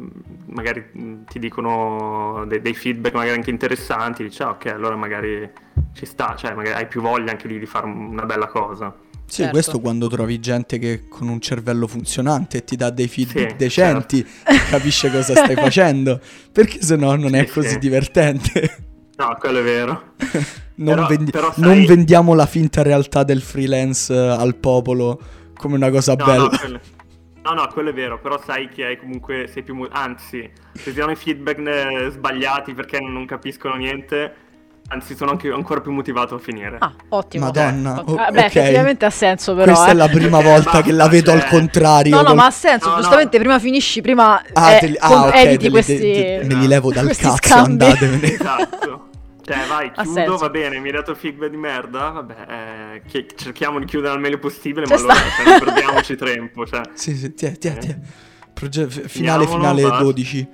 [0.48, 5.50] magari mh, ti dicono de- dei feedback magari anche interessanti, dici ah, ok, allora magari
[5.94, 8.94] ci sta, cioè magari hai più voglia anche lì di fare una bella cosa.
[9.24, 9.50] Sì, Certo.
[9.52, 14.26] questo quando trovi gente che con un cervello funzionante ti dà dei feedback Sì, decenti,
[14.70, 16.20] capisce cosa stai facendo,
[16.52, 17.78] perché sennò non è Sì, così sì.
[17.78, 18.84] divertente.
[19.16, 20.02] No, quello è vero.
[20.78, 25.18] Non, Però- vendi- però sai- non vendiamo la finta realtà del freelance eh, al popolo
[25.56, 26.42] come una cosa No, bella.
[26.42, 26.80] no, quello...
[27.44, 29.74] no, no, quello è vero, però sai che hai comunque sei più...
[29.74, 34.34] mu- Anzi, se ti danno i feedback eh, sbagliati perché non capiscono niente,
[34.88, 36.76] anzi sono anche ancora più motivato a finire.
[36.78, 37.46] Ah, ottimo.
[37.46, 38.44] Madonna, Ah, beh, ok.
[38.44, 39.92] effettivamente ha senso però, Questa eh.
[39.92, 42.14] è la prima volta che la vedo al cioè- contrario.
[42.16, 43.00] No, no, col- ma ha senso, No, no.
[43.00, 45.96] giustamente prima finisci, prima Ah, eh, te li- ah, con- ok, eviti questi...
[45.98, 47.82] te- me li levo dal cazzo, scambi.
[47.84, 48.32] andatevene.
[48.34, 49.04] Esatto.
[49.46, 53.78] Cioè, vai, chiudo, va bene, mi hai dato feedback di merda, vabbè, eh, chi- cerchiamo
[53.78, 55.28] di chiudere al meglio possibile, ma allora sta.
[55.42, 56.80] cioè, non perdiamoci tempo, cioè.
[56.94, 57.78] Sì, sì, tiè, tiè, Eh.
[57.78, 57.98] tiè.
[58.52, 60.02] Proge- f- finale, Finiamolo, finale basta.
[60.02, 60.48] 12.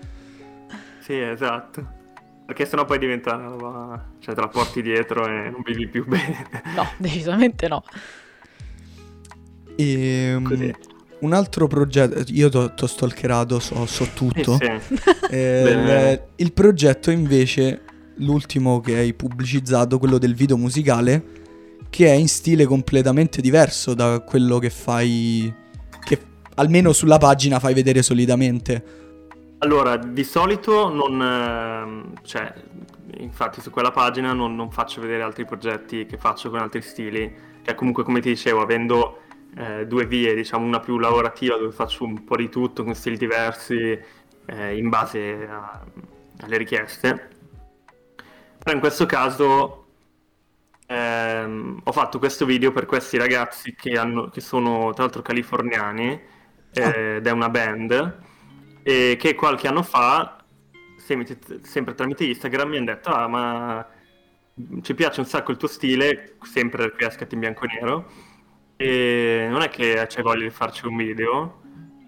[1.00, 1.86] Sì, esatto.
[2.44, 4.08] Perché sennò poi diventa una roba...
[4.18, 6.46] Cioè, te la porti dietro e non vivi più bene.
[6.76, 7.82] No, decisamente no.
[9.76, 10.74] E, Così.
[11.20, 14.58] un altro progetto, io ti ho stalkerato, so, so tutto.
[14.60, 15.00] Sì, sì.
[15.30, 17.82] Eh, il progetto invece,
[18.16, 21.40] l'ultimo che hai pubblicizzato, quello del video musicale,
[21.90, 25.52] che è in stile completamente diverso da quello che fai,
[26.04, 26.18] che
[26.54, 29.00] almeno sulla pagina fai vedere solitamente.
[29.58, 31.20] Allora, di solito non...
[31.20, 32.52] ehm, cioè,
[33.18, 37.32] infatti su quella pagina non, non faccio vedere altri progetti che faccio con altri stili,
[37.62, 39.18] che comunque come ti dicevo, avendo
[39.56, 43.16] eh, due vie, diciamo una più lavorativa dove faccio un po' di tutto con stili
[43.16, 43.98] diversi
[44.46, 45.84] eh, in base a-
[46.40, 47.31] alle richieste.
[48.62, 49.86] Però in questo caso
[50.86, 56.20] ehm, ho fatto questo video per questi ragazzi che, hanno- che sono tra l'altro californiani
[56.72, 58.20] eh, ed è una band
[58.82, 60.44] e che qualche anno fa,
[60.96, 63.86] sempre, tramite Instagram, mi hanno detto ah ma
[64.82, 68.10] ci piace un sacco il tuo stile, sempre il Crescat in bianco e nero
[68.82, 71.30] e non è che c'è voglia di farci un video.
[71.30, 71.60] Ho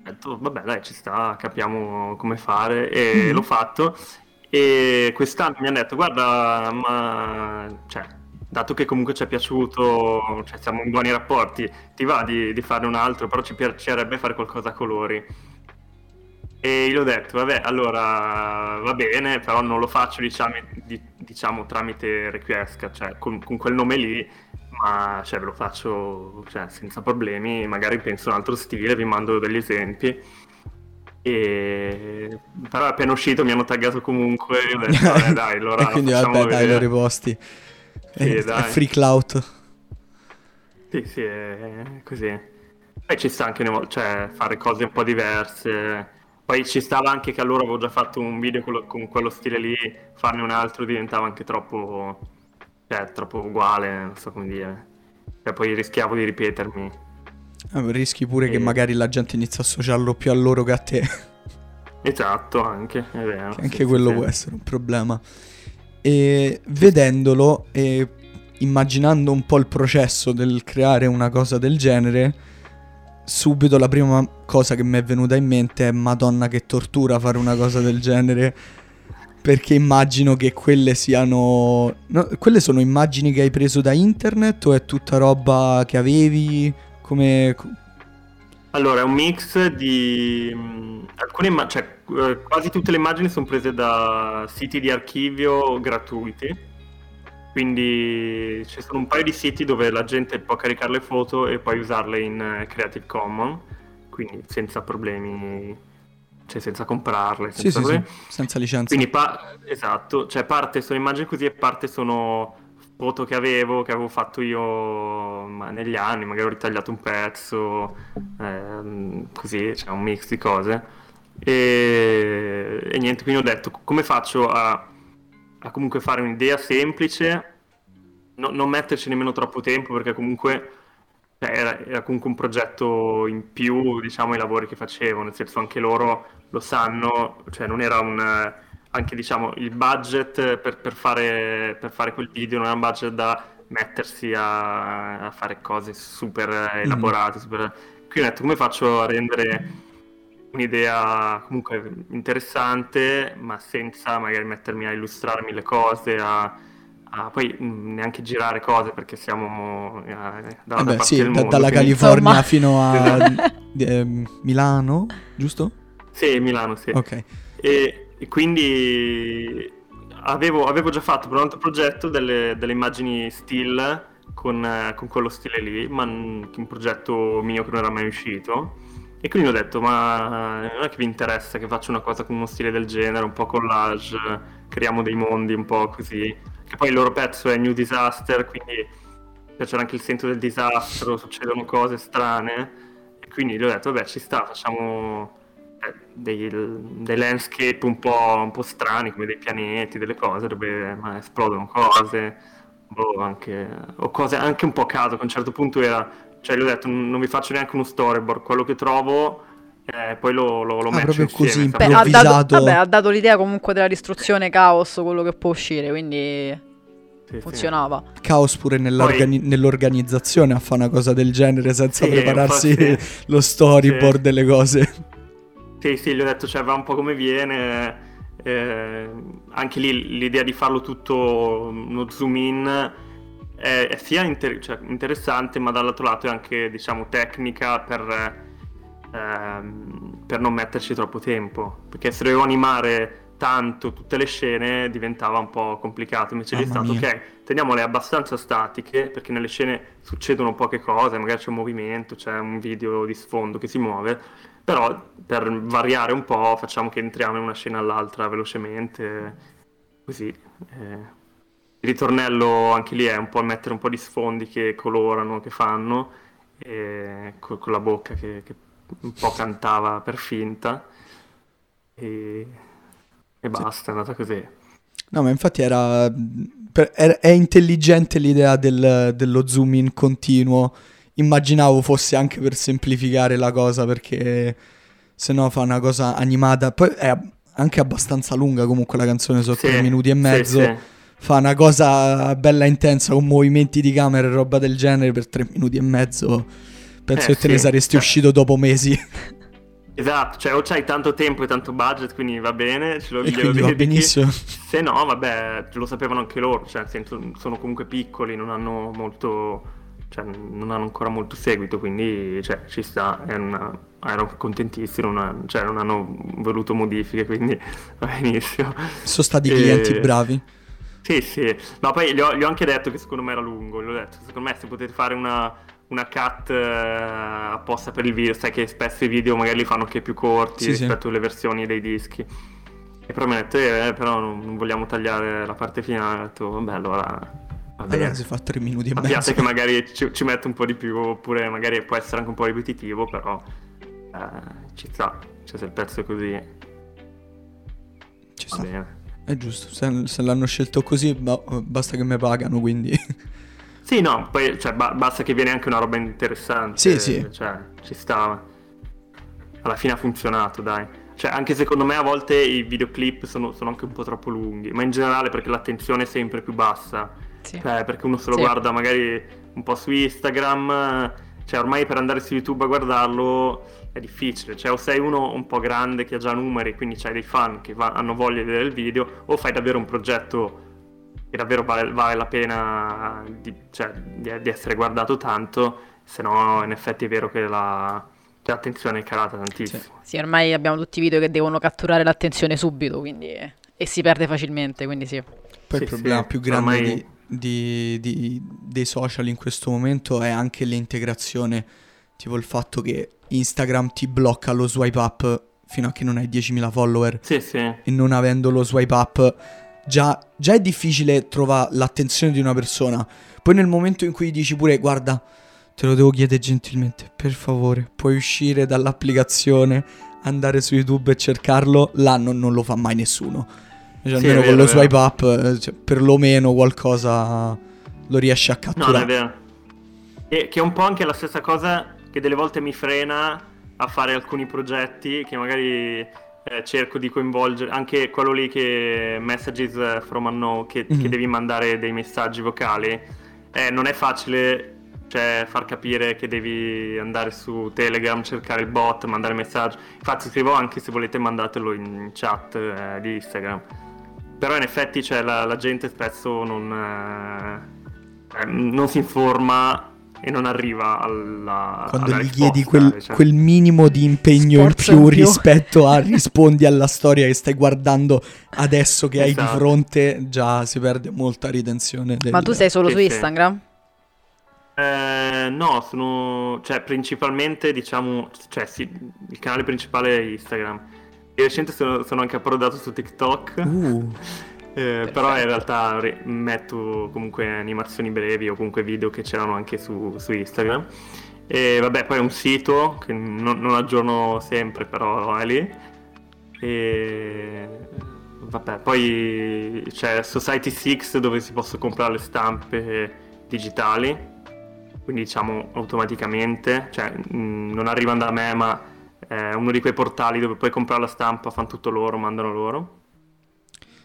[0.02, 2.90] detto, vabbè, dai, ci sta, capiamo come fare.
[2.90, 3.96] E l'ho fatto.
[4.54, 8.06] E quest'anno mi hanno detto, guarda, ma cioè,
[8.48, 12.62] dato che comunque ci è piaciuto, cioè, siamo in buoni rapporti, ti va di, di
[12.62, 15.26] farne un altro, però ci piacerebbe fare qualcosa a colori.
[16.60, 21.66] E gli ho detto, vabbè, allora va bene, però non lo faccio diciamo, di- diciamo,
[21.66, 24.30] tramite Requiesca, cioè con, con quel nome lì,
[24.80, 29.40] ma cioè, ve lo faccio cioè, senza problemi, magari penso un altro stile, vi mando
[29.40, 30.16] degli esempi.
[31.26, 32.38] E...
[32.68, 36.30] Però appena uscito mi hanno taggato comunque, e ho detto, dai, allora e quindi vabbè,
[36.30, 36.78] dai, lo vedere.
[36.78, 37.36] riposti.
[38.12, 38.60] è, dai.
[38.60, 39.42] è free clout.
[40.90, 42.38] Sì, sì, è così.
[43.06, 46.08] Poi ci sta anche cioè, fare cose un po' diverse.
[46.44, 49.58] Poi ci stava anche che allora avevo già fatto un video con, con quello stile
[49.58, 49.76] lì,
[50.16, 52.18] farne un altro diventava anche troppo,
[52.86, 54.86] cioè, troppo uguale, non so come dire.
[55.42, 57.03] Cioè, poi rischiavo di ripetermi.
[57.72, 58.62] Eh, rischi pure che Sì.
[58.62, 61.02] magari la gente inizia a associarlo più a loro che a te.
[62.06, 63.54] Esatto, anche, è vero.
[63.54, 65.18] Che anche sì, quello sì, può essere un problema.
[66.02, 68.06] E vedendolo e
[68.58, 72.34] immaginando un po' il processo del creare una cosa del genere,
[73.24, 77.38] subito la prima cosa che mi è venuta in mente è Madonna che tortura fare
[77.38, 78.54] una cosa del genere.
[79.40, 81.94] Perché immagino che quelle siano...
[82.06, 86.72] no, quelle sono immagini che hai preso da internet o è tutta roba che avevi?
[87.04, 87.54] Come...
[88.70, 93.44] Allora, è un mix di mh, alcune imma- cioè eh, quasi tutte le immagini sono
[93.44, 96.72] prese da siti di archivio gratuiti.
[97.52, 101.58] Quindi ci sono un paio di siti dove la gente può caricare le foto e
[101.58, 103.60] poi usarle in eh, Creative Commons,
[104.08, 105.76] quindi senza problemi,
[106.46, 108.04] cioè senza comprarle, Sì, senza sì, sì, problemi.
[108.28, 108.86] senza licenza.
[108.94, 112.56] Quindi pa- esatto, cioè parte sono immagini così e parte sono
[112.96, 117.96] foto che avevo, che avevo fatto io negli anni, magari ho ritagliato un pezzo,
[118.40, 121.02] ehm, così, c'è un mix di cose.
[121.38, 124.88] E, e niente, quindi ho detto come faccio a,
[125.58, 127.54] a comunque fare un'idea semplice,
[128.36, 130.70] no- non metterci nemmeno troppo tempo perché comunque
[131.38, 135.58] cioè, era, era comunque un progetto in più, diciamo, ai lavori che facevo, nel senso
[135.58, 138.54] anche loro lo sanno, cioè non era un...
[138.94, 143.12] anche diciamo il budget per, per fare, per fare quel video non era un budget
[143.12, 147.72] da mettersi a, a fare cose super elaborate, super...
[148.08, 149.68] Quindi ho detto come faccio a rendere
[150.52, 156.56] un'idea comunque interessante, ma senza magari mettermi a illustrarmi le cose, a,
[157.10, 160.14] a poi neanche girare cose perché siamo eh,
[160.62, 162.42] da Vabbè, parte sì, del da- mondo, dalla quindi- California Insomma.
[162.44, 164.04] fino a eh,
[164.42, 165.70] Milano, giusto?
[166.12, 166.90] Sì, Milano, sì.
[166.94, 167.24] Ok.
[167.56, 169.72] E, e quindi
[170.22, 175.28] avevo, avevo già fatto per un altro progetto delle, delle immagini still con, con quello
[175.28, 178.76] stile lì, ma un progetto mio che non era mai uscito.
[179.20, 182.36] E quindi ho detto, ma non è che vi interessa che faccia una cosa con
[182.36, 184.18] uno stile del genere, un po' collage,
[184.68, 186.36] creiamo dei mondi un po' così.
[186.66, 188.86] Che poi il loro pezzo è New Disaster, quindi
[189.56, 193.16] c'era anche il senso del disastro, succedono cose strane.
[193.18, 195.38] E quindi gli ho detto, vabbè, ci sta, facciamo
[196.12, 201.18] dei, dei landscape un po', un po' strani, come dei pianeti, delle cose dove ma,
[201.18, 202.36] esplodono cose,
[202.88, 206.08] boh, anche, o cose anche un po' a caso, che a un certo punto era,
[206.40, 209.42] cioè gli ho detto non vi faccio neanche uno storyboard, quello che trovo
[209.86, 212.54] eh, poi lo, lo, lo Ah, matcho proprio insieme, così, ha dato, improvvisato.
[212.56, 216.58] vabbè, ha dato l'idea comunque della distruzione caos, quello che può uscire, quindi
[217.26, 217.40] Sì, sì.
[217.40, 218.02] funzionava.
[218.22, 222.98] Caos pure nell'organi- nell'organizzazione a fare una cosa del genere senza Sì, prepararsi sì.
[223.26, 224.20] lo storyboard Sì.
[224.22, 224.94] delle cose.
[225.84, 228.12] Sì, sì, gli ho detto, cioè, va un po' come viene.
[228.42, 229.10] eh,
[229.50, 232.92] anche lì l'idea di farlo tutto uno zoom in
[233.54, 238.44] è, è sia inter- cioè, interessante, ma dall'altro lato è anche, diciamo, tecnica per,
[239.12, 241.80] ehm, per non metterci troppo tempo.
[241.90, 246.32] Perché se dovevo animare tanto tutte le scene diventava un po' complicato.
[246.32, 247.00] Invece lì è Mamma stato, mia.
[247.10, 252.38] ok, teniamole abbastanza statiche, perché nelle scene succedono poche cose, magari c'è un movimento, c'è
[252.38, 257.36] un video di sfondo che si muove Però per variare un po' facciamo che entriamo
[257.36, 259.36] in una scena all'altra velocemente,
[260.04, 260.28] così.
[260.28, 261.22] Eh.
[261.80, 265.50] Il ritornello anche lì è un po' mettere un po' di sfondi che colorano, che
[265.50, 266.10] fanno,
[267.38, 268.54] con, con, la bocca che, che,
[269.00, 270.86] un po' cantava per finta.
[271.94, 272.46] E,
[273.38, 273.88] e basta, sì.
[273.88, 274.48] è andata così.
[275.10, 276.12] No, ma infatti era,
[276.94, 280.74] era è intelligente l'idea del, dello zoom in continuo.
[281.14, 284.56] Immaginavo fosse anche per semplificare la cosa perché
[285.14, 286.72] se no fa una cosa animata.
[286.72, 287.16] Poi è
[287.56, 290.60] anche abbastanza lunga comunque la canzone, sono sì, tre minuti e mezzo.
[290.60, 290.92] Sì, sì.
[291.16, 295.46] Fa una cosa bella intensa con movimenti di camera e roba del genere per tre
[295.50, 296.46] minuti e mezzo.
[297.04, 298.98] Penso eh, che te ne saresti uscito dopo mesi.
[299.96, 303.30] Esatto, cioè o c'hai tanto tempo e tanto budget, quindi va bene, ce lo, e
[303.30, 304.28] quindi va benissimo.
[304.28, 309.62] Se no, vabbè, lo sapevano anche loro, cioè sono comunque piccoli, non hanno molto,
[310.14, 315.34] cioè, non hanno ancora molto seguito, quindi cioè, ci sta, una, erano contentissimi, non, ha,
[315.46, 317.58] cioè, non, hanno voluto modifiche, quindi
[317.98, 318.72] va benissimo.
[319.02, 319.54] Sono stati e...
[319.54, 320.40] clienti bravi.
[321.00, 323.82] Sì, sì, ma poi gli ho, gli ho, anche detto che secondo me era lungo,
[323.82, 325.52] gli ho detto, secondo me se potete fare una
[325.88, 329.82] una cut eh, apposta per il video, sai che spesso i video magari li fanno
[329.82, 331.08] anche più corti sì, rispetto sì.
[331.08, 332.24] alle versioni dei dischi.
[333.06, 336.22] E però mi ha detto, eh, però non, non, vogliamo tagliare la parte finale, ho
[336.22, 337.42] detto, vabbè allora...
[337.76, 339.08] Allora si fa tre minuti e mezzo.
[339.08, 342.28] piace che magari ci, ci mette un po' di più, oppure magari può essere anche
[342.28, 343.42] un po' ripetitivo, però
[343.80, 346.40] eh, ci sta, cioè se il pezzo è così...
[348.34, 348.62] Ci sta.
[348.62, 349.02] Bene.
[349.24, 352.92] È giusto, se, se l'hanno scelto così basta che mi pagano, quindi...
[353.84, 356.78] Sì, no, poi cioè, ba- basta che viene anche una roba interessante.
[356.78, 357.26] Sì, sì.
[357.30, 358.42] Cioè, ci stava.
[359.60, 360.86] Alla fine ha funzionato, dai.
[361.14, 364.70] Cioè, anche secondo me a volte i videoclip sono, sono anche un po' troppo lunghi,
[364.72, 367.12] ma in generale perché l'attenzione è sempre più bassa.
[367.44, 367.60] Sì.
[367.60, 368.42] Cioè, perché uno se lo sì.
[368.42, 369.22] guarda magari
[369.54, 371.12] un po' su Instagram,
[371.44, 375.46] cioè ormai per andare su YouTube a guardarlo è difficile, cioè o sei uno un
[375.46, 378.46] po' grande che ha già numeri, quindi c'hai dei fan che va- hanno voglia di
[378.46, 380.62] vedere il video, o fai davvero un progetto
[381.30, 386.62] che davvero vale, vale la pena di, cioè, di, di, essere guardato tanto, se no
[386.64, 388.04] in effetti è vero che la,
[388.42, 389.82] cioè, l'attenzione è calata tantissimo.
[389.82, 389.90] Sì.
[390.02, 390.16] sì.
[390.16, 393.28] ormai abbiamo tutti i video che devono catturare l'attenzione subito quindi,
[393.76, 395.22] e si perde facilmente, quindi sì.
[395.66, 396.26] Poi sì, il problema sì.
[396.26, 396.94] più grande ormai...
[396.94, 401.64] di, di, dei social in questo momento è anche l'integrazione,
[402.16, 406.28] tipo il fatto che Instagram ti blocca lo swipe up fino a che non hai
[406.28, 407.58] 10.000 follower sì, sì.
[407.58, 409.36] e non avendo lo swipe up
[409.86, 413.06] già, già è difficile trovare l'attenzione di una persona.
[413.42, 415.22] Poi nel momento in cui dici pure, guarda,
[415.74, 419.84] te lo devo chiedere gentilmente, per favore, puoi uscire dall'applicazione,
[420.22, 423.46] andare su YouTube e cercarlo, là non, non lo fa mai nessuno.
[424.04, 427.56] Cioè, sì, almeno vero, con lo swipe up, eh, cioè, perlomeno qualcosa
[428.06, 428.98] lo riesce a catturare.
[428.98, 429.32] No, è vero.
[430.28, 433.40] E che è un po' anche la stessa cosa che delle volte mi frena
[433.76, 440.04] a fare alcuni progetti che magari eh, cerco di coinvolgere anche quello lì che messages
[440.04, 441.00] from unknown che, mm-hmm.
[441.00, 443.00] che devi mandare dei messaggi vocali
[443.52, 444.72] eh, non è facile
[445.08, 450.52] cioè, far capire che devi andare su Telegram cercare il bot mandare messaggi infatti scrivo
[450.52, 453.60] anche se volete mandatelo in chat eh, di Instagram
[454.44, 460.30] però in effetti cioè, la, la gente spesso non, eh, eh, non si informa e
[460.30, 463.16] non arriva alla quando alla gli chiedi quel, cioè.
[463.16, 467.54] quel, minimo di impegno Sforza in più, più rispetto a rispondi alla storia che stai
[467.54, 468.22] guardando
[468.56, 469.28] adesso che esatto.
[469.30, 469.58] hai di esatto.
[469.58, 472.30] fronte già si perde molta ritenzione del...
[472.30, 473.60] ma tu sei solo sì, su Instagram?
[474.76, 478.82] Eh, no, sono cioè principalmente diciamo, cioè sì,
[479.30, 480.93] il canale principale è Instagram.
[481.34, 483.54] Di recente sono, sono anche approdato su TikTok.
[483.64, 484.12] Uh.
[484.76, 489.78] Eh, però in realtà re- metto comunque animazioni brevi o comunque video che c'erano anche
[489.78, 490.84] su, su Instagram.
[491.46, 495.72] E vabbè, poi è un sito che non, non aggiorno sempre, però è lì.
[496.58, 497.68] E
[498.40, 503.12] vabbè, poi c'è Society 6 dove si possono comprare le stampe
[503.48, 504.16] digitali,
[505.04, 508.80] quindi diciamo automaticamente, cioè mh, non arrivano da me, ma
[509.28, 513.00] è uno di quei portali dove puoi comprare la stampa, fanno tutto loro, mandano loro.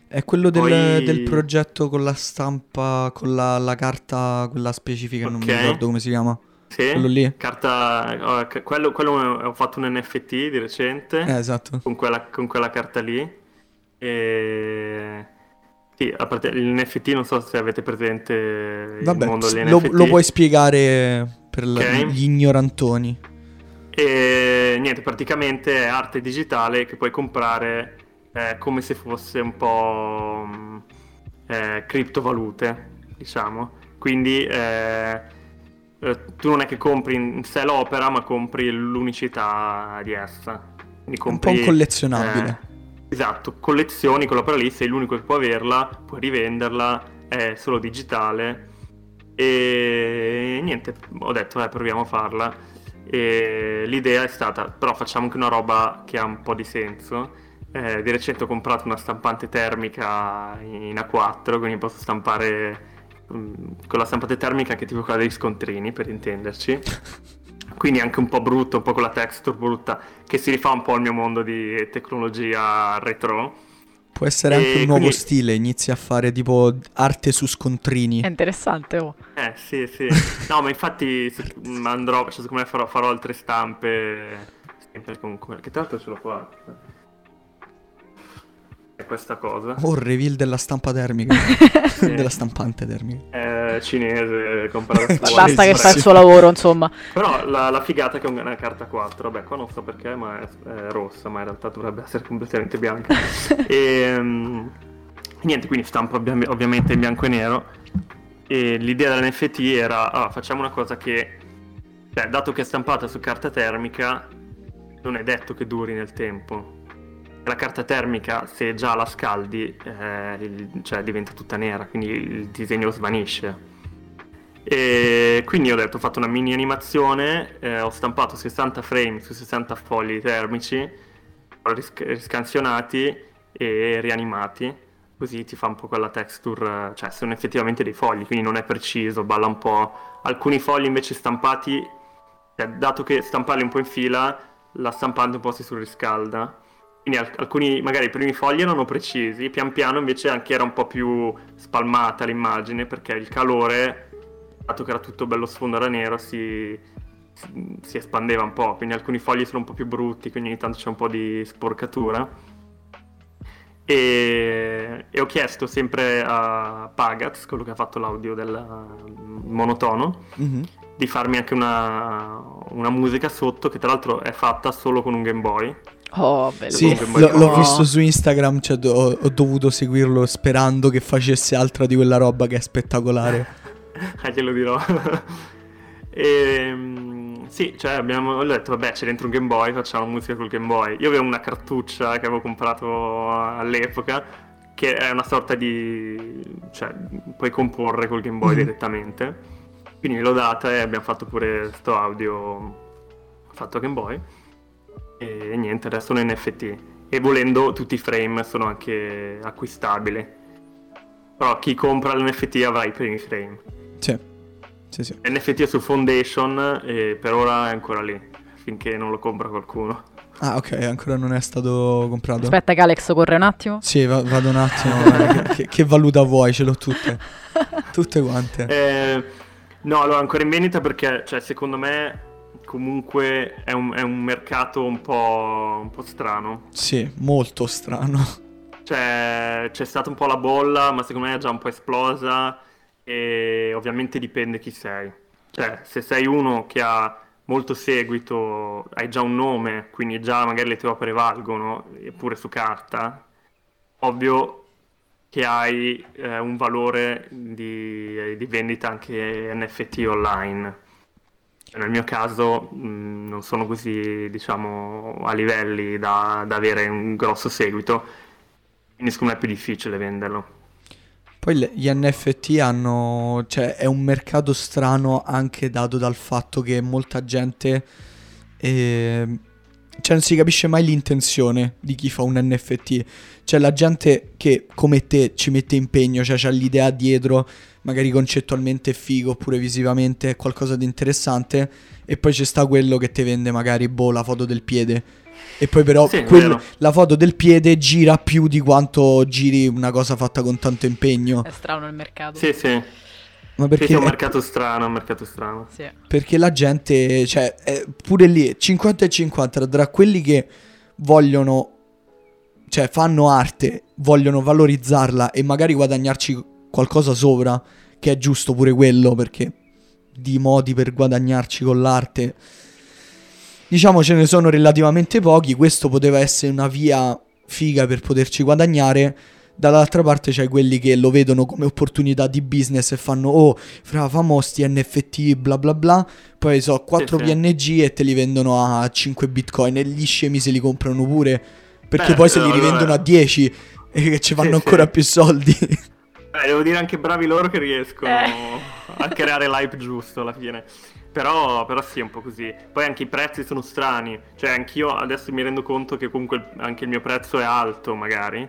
[0.07, 1.03] È quello del, Poi...
[1.03, 5.37] del, progetto con la stampa, con la, la carta, quella specifica, okay.
[5.37, 6.37] non mi ricordo come si chiama.
[6.67, 7.33] Sì, quello lì.
[7.37, 11.21] Carta, oh, quello, quello ho fatto un NFT di recente.
[11.21, 11.79] Eh, esatto.
[11.83, 13.37] Con quella, con quella carta lì.
[13.97, 15.25] E...
[15.95, 20.05] Sì, a parte l'NFT non so se avete presente Vabbè, il mondo degli lo, lo
[20.05, 22.05] puoi spiegare per okay.
[22.05, 23.19] gli ignorantoni.
[23.99, 27.97] E niente, praticamente è arte digitale che puoi comprare
[28.31, 30.77] eh, come se fosse un po' mm,
[31.47, 33.71] eh, criptovalute, diciamo.
[33.97, 35.21] Quindi eh,
[35.99, 40.63] eh, tu non è che compri in sé l'opera, ma compri l'unicità di essa.
[41.03, 42.59] Quindi compri, un po' un collezionabile.
[43.09, 48.67] Eh, esatto, collezioni quell'opera lì, sei l'unico che può averla, puoi rivenderla, è solo digitale.
[49.35, 52.77] E niente, ho detto, eh, proviamo a farla.
[53.09, 57.47] E l'idea è stata, però facciamo anche una roba che ha un po' di senso.
[57.71, 62.97] Eh, di recente ho comprato una stampante termica in A4, quindi posso stampare
[63.31, 63.53] Mm,
[63.85, 66.79] con la stampante termica che tipo quella degli scontrini, per intenderci.
[67.77, 70.81] Quindi anche un po' brutto, un po' con la texture brutta, che si rifà un
[70.81, 73.67] po' al mio mondo di tecnologia retro.
[74.19, 75.15] Può essere anche un nuovo quindi...
[75.15, 78.19] stile, inizi a fare tipo arte su scontrini.
[78.19, 79.15] È interessante, oh.
[79.33, 80.09] Eh, sì, sì.
[80.49, 81.33] No, ma infatti
[81.85, 84.45] andrò, cioè, secondo me farò, farò altre stampe,
[84.91, 86.49] sempre comunque, che tra l'altro ce l'ho qua
[89.05, 89.75] questa cosa.
[89.81, 91.35] Oh, reveal della stampa termica.
[91.99, 93.29] della stampante termica.
[93.29, 96.89] È cinese, comprato su Basta che fa il suo lavoro, insomma.
[97.13, 99.29] Però la, la, figata è che è una carta 4.
[99.29, 102.77] Vabbè, qua non so perché, ma è, è rossa, ma in realtà dovrebbe essere completamente
[102.77, 103.15] bianca.
[103.67, 104.69] e um,
[105.41, 107.65] niente, quindi stampo ovviamente in bianco e nero.
[108.47, 111.37] E l'idea dell'NFT era, ah, facciamo una cosa che,
[112.13, 114.27] cioè, dato che è stampata su carta termica,
[115.03, 116.77] non è detto che duri nel tempo
[117.43, 122.91] la carta termica, se già la scaldi, eh, cioè diventa tutta nera, quindi il disegno
[122.91, 123.67] svanisce.
[124.63, 129.33] E quindi ho detto, ho fatto una mini animazione, eh, ho stampato 60 frame su
[129.33, 130.87] 60 fogli termici,
[131.63, 133.17] ris- riscansionati
[133.51, 134.75] e rianimati,
[135.17, 138.63] così ti fa un po' quella texture, cioè sono effettivamente dei fogli, quindi non è
[138.63, 140.19] preciso, balla un po'.
[140.23, 141.81] Alcuni fogli invece stampati,
[142.55, 144.37] cioè, dato che stamparli un po' in fila,
[144.73, 146.67] la stampante un po' si surriscalda
[147.01, 150.85] quindi alcuni, magari i primi fogli erano precisi, pian piano invece anche era un po'
[150.85, 154.09] più spalmata l'immagine perché il calore,
[154.65, 156.77] dato che era tutto bello sfondo era nero, si,
[157.81, 160.77] si espandeva un po', quindi alcuni fogli sono un po' più brutti, quindi ogni tanto
[160.77, 162.57] c'è un po' di sporcatura.
[163.85, 168.65] E, e ho chiesto sempre a Pagaz, quello che ha fatto l'audio del
[169.45, 170.61] monotono, mm-hmm.
[170.95, 172.39] di farmi anche una,
[172.69, 175.75] una musica sotto, che tra l'altro è fatta solo con un Game Boy
[176.11, 176.71] Oh, bello.
[176.71, 181.85] Sì, l- l'ho visto su Instagram, cioè, do- ho dovuto seguirlo sperando che facesse altra
[181.85, 183.47] di quella roba che è spettacolare.
[184.21, 184.79] ah, glielo dirò.
[186.09, 186.23] e,
[186.67, 190.47] ehm, sì, cioè abbiamo ho detto, vabbè, c'è dentro un Game Boy, facciamo musica col
[190.47, 190.97] Game Boy.
[190.99, 194.23] Io avevo una cartuccia che avevo comprato all'epoca,
[194.73, 196.41] che è una sorta di...
[196.71, 196.91] cioè,
[197.37, 198.65] puoi comporre col Game Boy mm-hmm.
[198.65, 199.57] direttamente.
[199.99, 202.87] Quindi l'ho data e abbiamo fatto pure sto audio
[203.51, 204.19] fatto a Game Boy.
[205.19, 206.75] E niente, adesso sono NFT.
[207.09, 210.25] E volendo tutti i frame sono anche acquistabili.
[211.37, 213.59] Però chi compra l'NFT avrà i primi frame.
[213.99, 214.17] Sì.
[214.89, 215.19] sì, sì.
[215.23, 218.19] NFT è su Foundation e per ora è ancora lì,
[218.55, 220.03] finché non lo compra qualcuno.
[220.39, 222.43] Ah, ok, ancora non è stato comprato.
[222.43, 223.79] Aspetta che Alex corre un attimo.
[223.81, 224.95] Sì, va- vado un attimo.
[225.03, 226.53] eh, che, che, valuta vuoi?
[226.53, 227.19] Ce l'ho tutte.
[227.91, 228.65] Tutte quante.
[228.67, 229.23] Eh,
[229.81, 232.27] no, allora ancora in vendita perché, cioè, secondo me
[232.69, 236.67] comunque è un, è un mercato un po', un po', strano.
[236.69, 238.19] Sì, molto strano.
[238.89, 242.59] Cioè, c'è stata un po' la bolla, ma secondo me è già un po' esplosa
[243.03, 245.11] e ovviamente dipende chi sei.
[245.51, 247.15] Cioè, se sei uno che ha
[247.45, 252.49] molto seguito, hai già un nome, quindi già magari le tue opere valgono, eppure su
[252.49, 253.27] carta,
[253.99, 254.65] ovvio
[255.29, 260.87] che hai eh, un valore di, di vendita anche NFT online
[261.77, 267.15] nel mio caso mh, mm, non sono così, diciamo, a livelli da, da, avere un
[267.15, 268.03] grosso seguito,
[268.95, 270.57] quindi secondo me è più difficile venderlo.
[271.39, 277.23] Poi gli NFT hanno, cioè è un mercato strano anche dato dal fatto che molta
[277.23, 277.85] gente,
[278.57, 279.39] eh,
[280.01, 283.05] cioè non si capisce mai l'intenzione di chi fa un NFT,
[283.43, 287.47] cioè la gente che come te ci mette impegno, cioè c'ha l'idea dietro
[287.81, 291.69] magari concettualmente è figo oppure visivamente è qualcosa di interessante
[292.05, 295.03] e poi c'è sta quello che ti vende magari boh la foto del piede
[295.57, 299.91] e poi però sì, quel, la foto del piede gira più di quanto giri una
[299.91, 301.43] cosa fatta con tanto impegno.
[301.43, 302.37] È strano il mercato.
[302.37, 302.81] Sì, sì.
[303.59, 305.67] Ma perché sì, è un mercato strano, un mercato strano.
[305.73, 305.83] Sì.
[306.07, 307.53] Perché la gente, cioè,
[308.01, 310.47] pure lì 50 e 50 tra quelli che
[310.95, 311.73] vogliono
[312.69, 317.61] cioè fanno arte, vogliono valorizzarla e magari guadagnarci qualcosa sopra,
[317.99, 319.51] che è giusto pure quello, perché
[320.15, 322.35] di modi per guadagnarci con l'arte,
[323.67, 329.17] diciamo ce ne sono relativamente pochi, questo poteva essere una via figa per poterci guadagnare,
[329.59, 334.07] Dall'altra parte c'hai quelli che lo vedono come opportunità di business e fanno oh, fra
[334.07, 336.07] famo sti NFT bla bla bla,
[336.37, 337.31] poi so 4 Sì, sì.
[337.33, 341.43] PNG e te li vendono a 5 bitcoin e gli scemi se li comprano pure
[341.89, 343.53] perché Beh, poi se li allora- rivendono a 10
[343.91, 344.89] e che ci fanno Sì, ancora sì.
[344.91, 345.57] più soldi.
[346.31, 348.31] Beh, devo dire anche bravi loro che riescono Eh.
[348.97, 350.63] a creare l'hype giusto alla fine.
[351.11, 352.53] Però, però sì, è un po' così.
[352.71, 354.17] Poi anche i prezzi sono strani.
[354.37, 358.47] Cioè, anch'io adesso mi rendo conto che comunque anche il mio prezzo è alto, magari.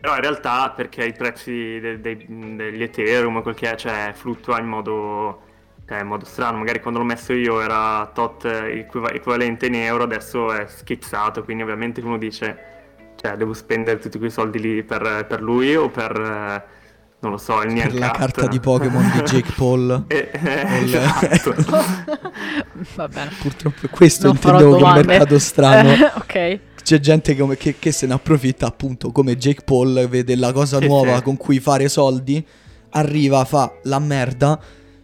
[0.00, 2.26] Però in realtà perché i prezzi de- dei-
[2.56, 5.42] degli Ethereum, quel che è, cioè, fluttua in modo,
[5.86, 6.58] cioè, in modo strano.
[6.58, 11.44] Magari quando l'ho messo io era tot eh, equiva- equivalente in euro, adesso è schizzato.
[11.44, 12.58] Quindi ovviamente uno dice,
[13.20, 16.18] cioè, devo spendere tutti quei soldi lì per, per lui o per...
[16.18, 16.78] eh,
[17.22, 20.04] non lo so, il per Nyan la carta di Pokémon di Jake Paul.
[20.08, 21.54] Eh, eh, Col- esatto.
[22.96, 23.30] Va bene.
[23.42, 25.06] Purtroppo questo Non intendevo che è un domande.
[25.06, 25.92] mercato strano.
[26.16, 26.58] Ok.
[26.90, 30.80] C'è gente come- che, che se ne approfitta appunto come Jake Paul vede la cosa
[30.80, 32.44] nuova con cui fare soldi,
[32.88, 34.60] arriva, fa la merda,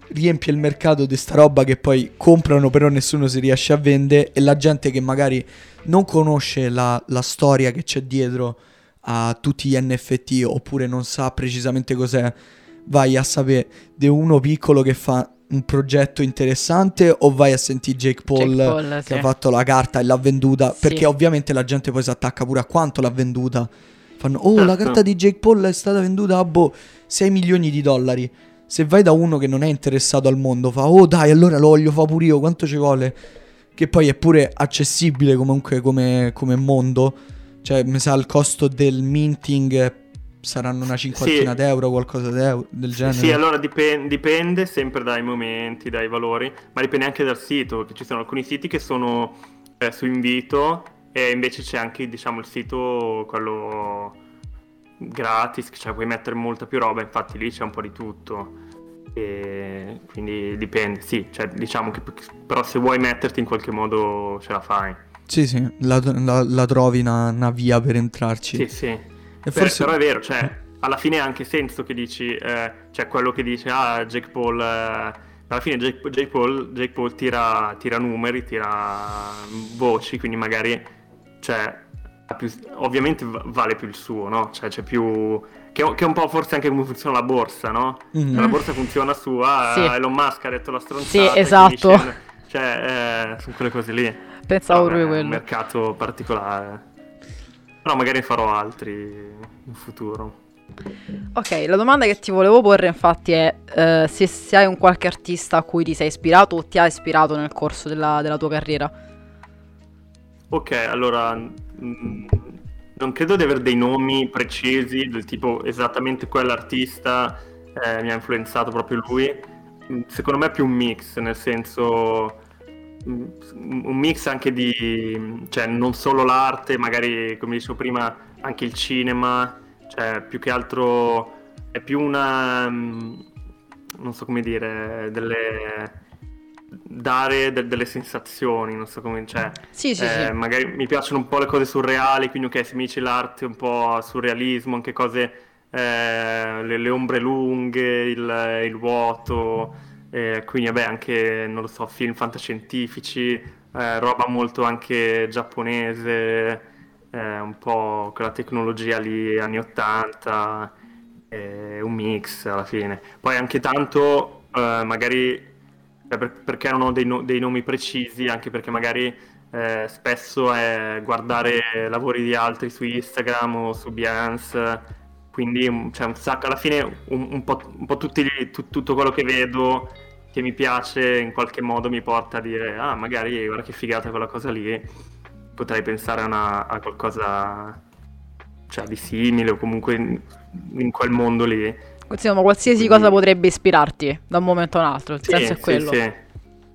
[0.08, 4.32] riempie il mercato di sta roba che poi comprano però nessuno si riesce a vendere
[4.32, 5.46] e la gente che magari
[5.84, 8.58] non conosce la, la storia che c'è dietro
[9.02, 12.34] a tutti gli NFT oppure non sa precisamente cos'è,
[12.86, 17.96] vai a sapere di uno piccolo che fa un progetto interessante o vai a sentire
[17.96, 19.12] Jake Paul, Jake Paul, che sì.
[19.14, 20.78] ha fatto la carta e l'ha venduta Sì.
[20.80, 23.68] perché ovviamente la gente poi si attacca pure a quanto l'ha venduta
[24.18, 24.82] fanno oh la Certo.
[24.84, 26.72] carta di Jake Paul è stata venduta a boh
[27.06, 28.28] 6 milioni di dollari
[28.66, 31.68] se vai da uno che non è interessato al mondo fa oh dai allora lo
[31.68, 33.14] voglio fare pure io quanto ci vuole
[33.72, 37.14] che poi è pure accessibile comunque come, come mondo
[37.62, 39.92] cioè mi sa il costo del minting
[40.46, 41.56] saranno una cinquantina Sì.
[41.56, 47.04] d'euro qualcosa del genere Sì, allora dipen- dipende sempre dai momenti, dai valori, ma dipende
[47.06, 49.36] anche dal sito, che ci sono alcuni siti che sono
[49.78, 54.14] eh, su invito e invece c'è anche, diciamo, il sito, quello
[54.98, 58.64] gratis, cioè puoi mettere molta più roba, infatti lì c'è un po' di tutto.
[59.14, 62.02] E quindi dipende, sì, cioè diciamo che
[62.46, 64.94] però se vuoi metterti in qualche modo ce la fai.
[65.26, 68.98] sì sì la, la- la trovi una, una via per entrarci Sì, sì.
[69.46, 73.06] E forse Però è vero, cioè, alla fine ha anche senso che dici, eh, cioè
[73.08, 74.64] quello che dice, ah, Jake Paul, eh,
[75.48, 78.98] alla fine Jake, Jake Paul, Jake Paul tira, tira numeri, tira
[79.76, 80.84] voci, quindi magari,
[81.40, 81.84] cioè,
[82.36, 84.50] più- ovviamente va- vale più il suo, no?
[84.52, 85.40] Cioè c'è più...
[85.72, 87.98] Che, è- che è un po' forse anche come funziona la borsa, no?
[88.12, 88.40] Mhm.
[88.40, 89.80] La borsa funziona su, ah, Sì.
[89.80, 91.30] Elon Musk ha detto la stronzata.
[91.32, 91.76] Sì, esatto.
[91.96, 92.16] scende.
[92.48, 94.16] Cioè, eh, sono quelle cose lì.
[94.46, 95.28] Pensavo proprio è un quello.
[95.28, 96.94] mercato particolare.
[97.86, 100.38] Però magari farò altri in futuro.
[101.34, 105.06] Ok, la domanda che ti volevo porre infatti è eh, se, se hai un qualche
[105.06, 108.48] artista a cui ti sei ispirato o ti ha ispirato nel corso della, della tua
[108.48, 108.90] carriera.
[110.48, 118.10] Ok, allora non credo di avere dei nomi precisi del tipo esattamente quell'artista eh, mi
[118.10, 119.32] ha influenzato proprio lui.
[120.08, 122.40] Secondo me è più un mix, nel senso
[123.06, 129.60] un mix anche di, cioè non solo l'arte, magari come dicevo prima anche il cinema,
[129.88, 131.32] cioè più che altro
[131.70, 133.14] è più una, mm,
[133.98, 136.04] non so come dire, delle
[136.68, 140.32] dare de- delle sensazioni, non so come, cioè Sì, sì, eh, sì.
[140.32, 143.54] magari mi piacciono un po' le cose surreali, quindi ok, se mi dici l'arte un
[143.56, 145.32] po' surrealismo, anche cose,
[145.70, 149.74] eh, le, le ombre lunghe, il, il vuoto,
[150.16, 156.60] eh, quindi vabbè anche, non lo so, film fantascientifici, eh, roba molto anche giapponese,
[157.10, 160.72] eh, un po' quella tecnologia lì anni 80,
[161.28, 162.98] eh, un mix alla fine.
[163.20, 165.54] Poi anche tanto, eh, magari
[166.08, 169.14] cioè, per- perché non ho dei, no- dei nomi precisi, anche perché magari
[169.50, 174.80] eh, spesso è guardare lavori di altri su Instagram o su Behance,
[175.30, 178.94] quindi mm, cioè, un sacco, alla fine un, un po', un po' tutti tu- tutto
[178.94, 179.90] quello che vedo
[180.36, 184.10] che mi piace in qualche modo mi porta a dire ah magari guarda che figata
[184.10, 184.78] quella cosa lì,
[185.54, 187.80] potrei pensare a, una- a qualcosa
[188.68, 190.20] cioè, di simile o comunque in,
[190.74, 191.74] in quel mondo lì.
[192.10, 195.14] Insomma, qualsiasi Quindi- cosa potrebbe ispirarti da un momento a un altro.
[195.14, 195.92] Il Sì, senso è sì, quello.
[195.94, 196.12] sì.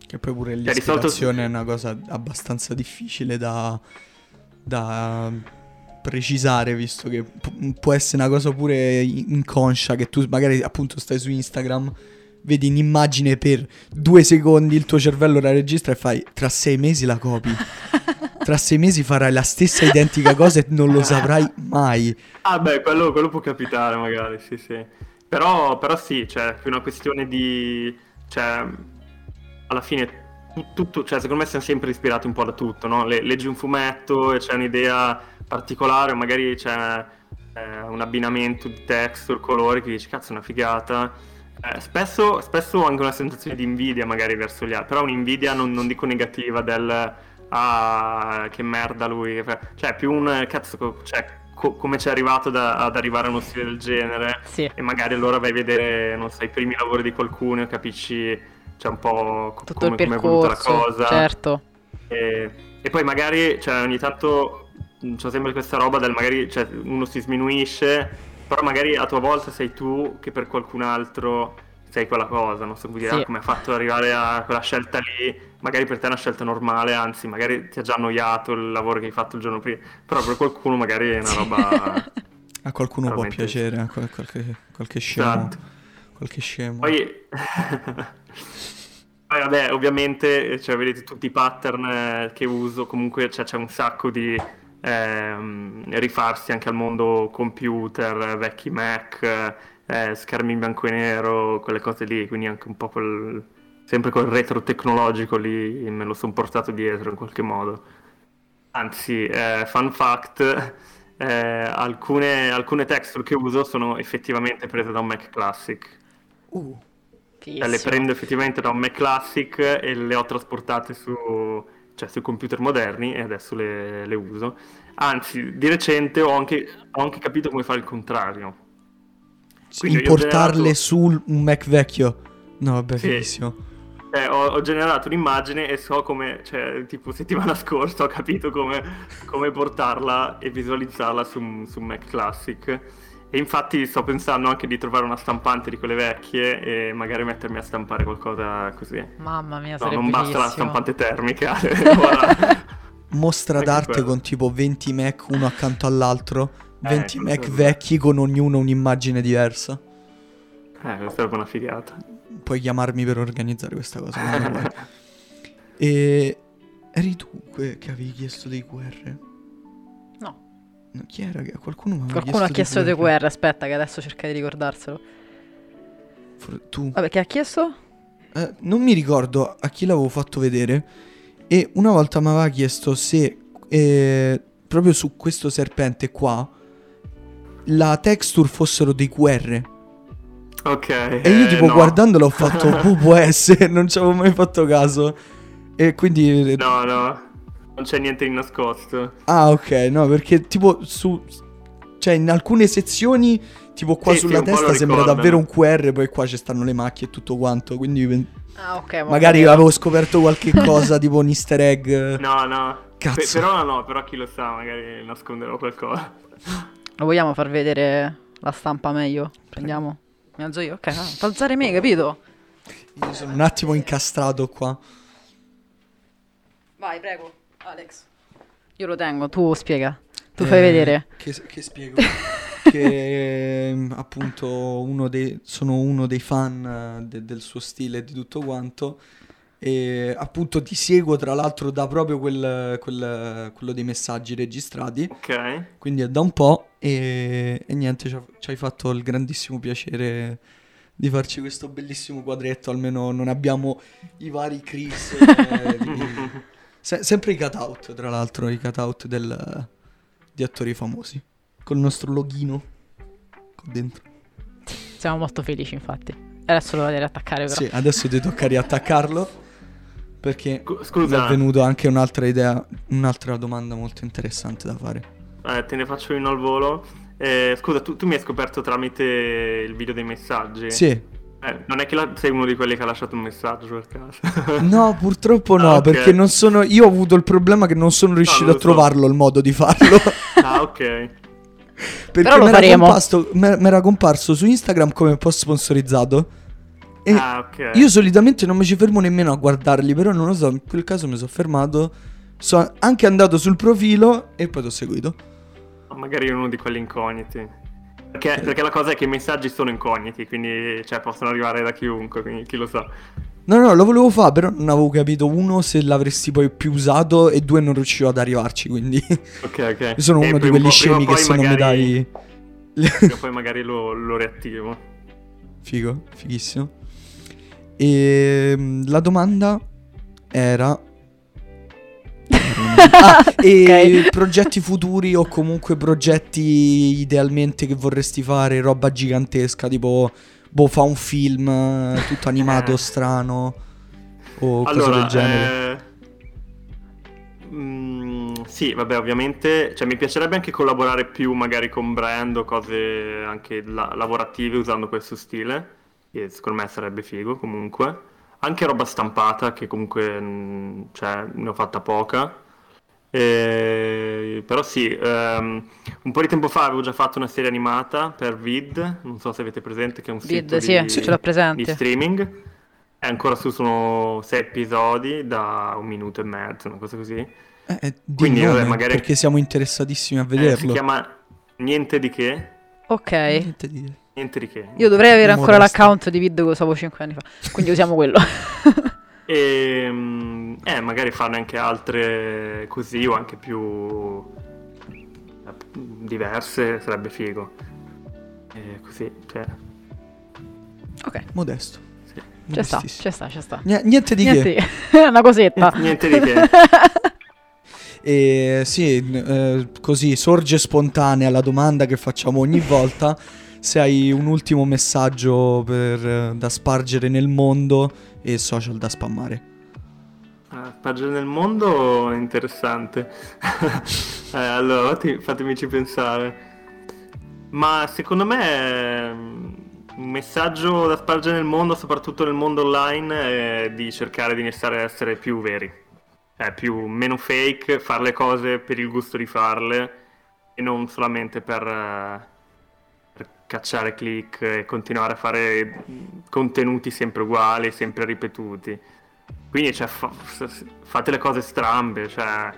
[0.08, 3.80] Che poi pure Cioè, l'ispirazione è una cosa abbastanza difficile da,
[4.64, 5.32] da
[6.02, 11.20] precisare, visto che pu- può essere una cosa pure inconscia, che tu magari appunto stai
[11.20, 11.94] su Instagram,
[12.44, 17.06] vedi un'immagine per due secondi, il tuo cervello la registra e fai tra sei mesi
[17.06, 17.56] la copi.
[18.42, 22.16] Tra sei mesi farai la stessa identica cosa e non lo saprai mai.
[22.42, 24.84] Ah beh, quello, quello può capitare magari, sì sì.
[25.30, 27.96] Però, però sì, cioè, è più una questione di...
[28.28, 28.68] Cioè,
[29.68, 30.10] alla fine,
[30.54, 33.06] tu- tutto, cioè, secondo me siamo sempre ispirati un po' da tutto, no?
[33.06, 37.06] Le- leggi un fumetto e c'è un'idea particolare, magari c'è
[37.54, 41.14] eh, un abbinamento di texture, colori, che dici cazzo è una figata.
[41.64, 45.54] Eh, spesso, spesso ho anche una sensazione di invidia magari verso gli altri, però un'invidia
[45.54, 47.14] non, non dico negativa del
[47.54, 49.44] ah che merda lui,
[49.76, 53.42] cioè più un cazzo, cioè co- come ci è arrivato da, ad arrivare a uno
[53.42, 54.72] stile del genere Sì.
[54.74, 58.40] e magari allora vai a vedere, non so, i primi lavori di qualcuno e capisci
[58.78, 61.06] cioè un po' co- Tutto come, il come è la percorso, cosa.
[61.08, 61.62] certo.
[62.08, 64.70] E, e poi magari, cioè, ogni tanto
[65.02, 68.10] c'ho sempre questa roba del magari cioè, uno si sminuisce,
[68.52, 71.56] però magari a tua volta sei tu che per qualcun altro
[71.88, 73.22] sei quella cosa, non so come dire, Sì.
[73.22, 76.18] ah, come ha fatto ad arrivare a quella scelta lì, magari per te è una
[76.18, 79.62] scelta normale, anzi magari ti ha già annoiato il lavoro che hai fatto il giorno
[79.62, 82.12] prima, però per qualcuno magari è una roba...
[82.64, 85.28] A qualcuno può piacere, a qual- qualche, qualche scemo.
[85.28, 85.58] Esatto.
[86.14, 86.80] Qualche scemo.
[86.80, 87.10] Poi,
[89.28, 93.68] poi vabbè, ovviamente, cioè, vedete tutti i pattern eh, che uso, comunque cioè, c'è un
[93.68, 94.40] sacco di
[94.82, 99.24] ehm, rifarsi anche al mondo computer, vecchi Mac,
[99.86, 103.44] eh, schermi in bianco e nero, quelle cose lì, quindi anche un po' quel,
[103.86, 107.84] sempre quel retro tecnologico lì me lo sono portato dietro in qualche modo.
[108.72, 110.40] Anzi, eh, fun fact,
[111.18, 116.00] eh, alcune, alcune texture che uso sono effettivamente prese da un Mac Classic.
[116.50, 116.78] Uh,
[117.56, 121.14] Cioè, le prendo effettivamente da un Mac Classic e le ho trasportate su,
[122.02, 124.58] cioè, sui computer moderni e adesso le, le uso.
[124.96, 128.56] Anzi, di recente ho anche, ho anche capito come fare il contrario.
[129.78, 132.22] Quindi importarle generato- su un Mac vecchio.
[132.60, 133.08] No, vabbè, Sì.
[133.08, 133.56] fighissimo.
[134.14, 139.06] Eh, ho, ho generato un'immagine e so come, cioè, tipo settimana scorsa ho capito come,
[139.26, 142.80] come portarla e visualizzarla su, su un Mac Classic.
[143.34, 146.60] E infatti sto pensando anche di trovare una stampante di quelle vecchie
[146.90, 149.02] e magari mettermi a stampare qualcosa così.
[149.20, 150.70] Mamma mia, No, sarebbe non basta la bellissimo.
[150.70, 151.58] stampante termica.
[153.14, 154.08] Mostra d'arte quello.
[154.08, 156.52] con tipo 20 Mac uno accanto all'altro.
[156.80, 159.80] 20 Eh, Mac vecchi con ognuno un'immagine diversa.
[160.84, 161.96] Eh, questa sarebbe una figata.
[162.44, 164.20] Puoi chiamarmi per organizzare questa cosa.
[165.78, 166.38] e
[166.92, 169.16] eri tu que- che avevi chiesto dei QR?
[171.08, 171.42] Chi era?
[171.42, 175.00] che- Qualcuno mi qualcuno ha chiesto dei dei QR, aspetta che adesso cerca di ricordarselo.
[176.38, 176.92] For- Tu?
[176.92, 177.74] Vabbè, che ha chiesto?
[178.34, 180.86] Eh, non mi ricordo a chi l'avevo fatto vedere.
[181.48, 183.38] E una volta mi aveva chiesto se
[183.68, 186.50] eh, proprio su questo serpente qua
[187.66, 189.62] la texture fossero dei QR.
[190.64, 190.90] Ok.
[190.90, 191.74] E io eh, tipo no.
[191.74, 195.16] guardandolo ho fatto "Oh, può essere, non ci avevo mai fatto caso.
[195.76, 197.22] E quindi No, no.
[197.76, 199.14] Non c'è niente di nascosto.
[199.26, 201.24] Ah, ok, no, perché tipo su
[202.00, 203.40] cioè in alcune sezioni
[203.76, 206.64] tipo qua Sì, sì, sulla po' testa sembra davvero un QR, poi qua ci stanno
[206.64, 208.94] le macchie e tutto quanto, quindi Ah, ok.
[209.04, 211.88] ma magari avevo scoperto qualche cosa tipo un easter egg.
[212.20, 212.90] No, no.
[212.98, 213.16] Cazzo.
[213.16, 216.14] Pe- però no, però chi lo sa, magari nasconderò qualcosa.
[216.98, 219.32] Lo vogliamo far vedere la stampa meglio?
[219.50, 219.98] Prendiamo.
[220.36, 220.76] Mi alzo io?
[220.76, 222.20] Ok, ah, alzare me, capito?
[222.94, 224.78] Io sono un attimo incastrato qua.
[226.78, 227.32] Vai, prego,
[227.66, 228.04] Alex.
[228.78, 230.00] Io lo tengo, tu spiega.
[230.36, 231.08] Tu fai Eh, vedere.
[231.18, 232.02] Che, che spiego?
[232.64, 238.04] che ehm, appunto uno dei, sono uno dei fan eh, de- del suo stile e
[238.04, 239.00] di tutto quanto.
[239.60, 245.08] E appunto ti seguo tra l'altro da proprio quel, quel- quello dei messaggi registrati.
[245.12, 245.78] Ok.
[245.78, 246.70] Quindi è da un po'.
[246.80, 248.10] E, e niente,
[248.40, 250.40] ci hai fatto il grandissimo piacere
[250.96, 252.72] di farci questo bellissimo quadretto.
[252.72, 253.80] Almeno non abbiamo
[254.18, 255.12] i vari Chris.
[255.14, 256.50] eh, di-
[256.82, 259.68] se- sempre i cutout, tra l'altro, i cutout del,
[260.34, 261.22] di attori famosi.
[261.64, 262.62] Col nostro loghino
[263.56, 264.04] qua dentro.
[264.98, 266.14] Siamo molto felici, infatti.
[266.46, 267.56] Adesso lo vado ad attaccare, però.
[267.56, 269.40] Sì, adesso ti tocca riattaccarlo.
[270.20, 275.04] Perché Scu- mi è Scusa, venuta anche un'altra idea, un'altra domanda molto interessante da fare.
[275.44, 276.86] eh, te ne faccio uno al volo.
[277.18, 280.70] Eh, scusa, tu, tu mi hai scoperto tramite il video dei messaggi?
[280.70, 281.02] Sì,
[281.44, 283.88] Eh, non è che la- sei uno di quelli che ha lasciato un messaggio per
[283.88, 284.62] caso?
[284.62, 285.82] No, purtroppo no, Ah, ok.
[285.84, 286.62] perché non sono.
[286.64, 288.68] Io ho avuto il problema che non sono riuscito non a lo so.
[288.68, 289.98] trovarlo il modo di farlo.
[290.44, 290.78] ah, ok.
[290.78, 292.84] perché Però lo m'era faremo.
[292.86, 296.28] comparso, comparso su Instagram come post sponsorizzato.
[297.04, 297.72] E Ah, ok.
[297.76, 300.84] io solitamente non mi ci fermo nemmeno a guardarli, però non lo so, in quel
[300.84, 301.92] caso mi sono fermato.
[302.38, 305.16] Sono anche andato sul profilo e poi ti ho seguito.
[305.96, 307.48] Magari uno di quelli incogniti.
[308.12, 311.72] Perché, perché la cosa è che i messaggi sono incogniti, quindi cioè, possono arrivare da
[311.72, 312.86] chiunque, quindi chi lo sa.
[313.44, 317.30] No, no, lo volevo fare, però non avevo capito uno se l'avresti poi più usato
[317.30, 319.04] e due non riuscivo ad arrivarci, quindi
[319.44, 319.96] Ok, ok.
[320.00, 322.08] sono Eh, uno di prima quelli scemi che poi se non mi magari-
[322.74, 322.92] dai...
[322.98, 324.78] prima poi magari lo, lo riattivo.
[325.64, 326.70] Figo, fighissimo.
[327.78, 329.60] E mm, la domanda
[330.30, 330.80] era...
[332.92, 334.10] ah, e okay.
[334.10, 340.12] progetti futuri o comunque progetti idealmente che vorresti fare, roba gigantesca, tipo
[340.50, 342.78] boh, fa un film eh, tutto animato, eh.
[342.78, 343.54] strano
[344.40, 345.72] o allora, cose del genere.
[345.72, 345.90] Eh...
[347.54, 353.24] Mm, sì, vabbè, ovviamente, cioè, mi piacerebbe anche collaborare più magari con brand o cose
[353.26, 355.80] anche la- lavorative usando questo stile,
[356.12, 358.10] che secondo me sarebbe figo comunque.
[358.40, 362.41] Anche roba stampata, che comunque mm, cioè, ne ho fatta poca.
[363.12, 364.42] E...
[364.46, 365.64] Però sì, um,
[366.04, 369.34] un po' di tempo fa avevo già fatto una serie animata per Vid, non so
[369.34, 372.44] se avete presente, che è un Vid, sito sì, di, di streaming.
[372.98, 377.16] È ancora su, sono sei episodi da un minuto e mezzo, una cosa così.
[377.16, 378.94] Eh, eh Quindi nome, vabbè, magari...
[378.94, 380.54] Perché siamo interessatissimi a vederlo.
[380.54, 381.18] Eh, si chiama
[381.58, 382.48] Niente di che.
[382.88, 383.12] Ok.
[383.12, 384.70] Niente di, Niente di che.
[384.78, 387.22] Io dovrei avere ancora l'account di Vid che usavo 5 anni fa.
[387.52, 388.20] Quindi usiamo quello.
[389.26, 390.31] e ehm,
[390.64, 394.24] eh, magari farne anche altre così o anche più
[394.92, 397.52] eh, diverse sarebbe figo.
[398.54, 399.46] E così, cioè.
[401.06, 401.24] Ok.
[401.34, 401.90] Modesto.
[402.54, 403.62] Ci sta, ci sta, ci sta.
[403.64, 404.98] N- niente di niente che.
[405.08, 405.72] Una cosetta.
[405.78, 406.50] niente di che.
[408.02, 413.18] e sì, eh, così sorge spontanea la domanda che facciamo ogni volta.
[413.60, 417.92] Se hai un ultimo messaggio per, eh, da spargere nel mondo
[418.22, 419.50] e social da spammare.
[420.82, 423.08] Spargere nel mondo è interessante.
[424.34, 426.50] eh, allora, fatti, fatemici pensare.
[427.52, 433.92] Ma secondo me un messaggio da spargere nel mondo, soprattutto nel mondo online, è di
[433.92, 435.72] cercare di iniziare a essere più veri,
[436.38, 439.94] eh, più, meno fake, fare le cose per il gusto di farle
[440.56, 442.20] e non solamente per, uh,
[443.14, 445.84] per cacciare click e continuare a fare
[446.28, 449.00] contenuti sempre uguali, sempre ripetuti.
[449.50, 450.12] Quindi cioè, fa-
[450.84, 452.52] fate le cose strambe, cioè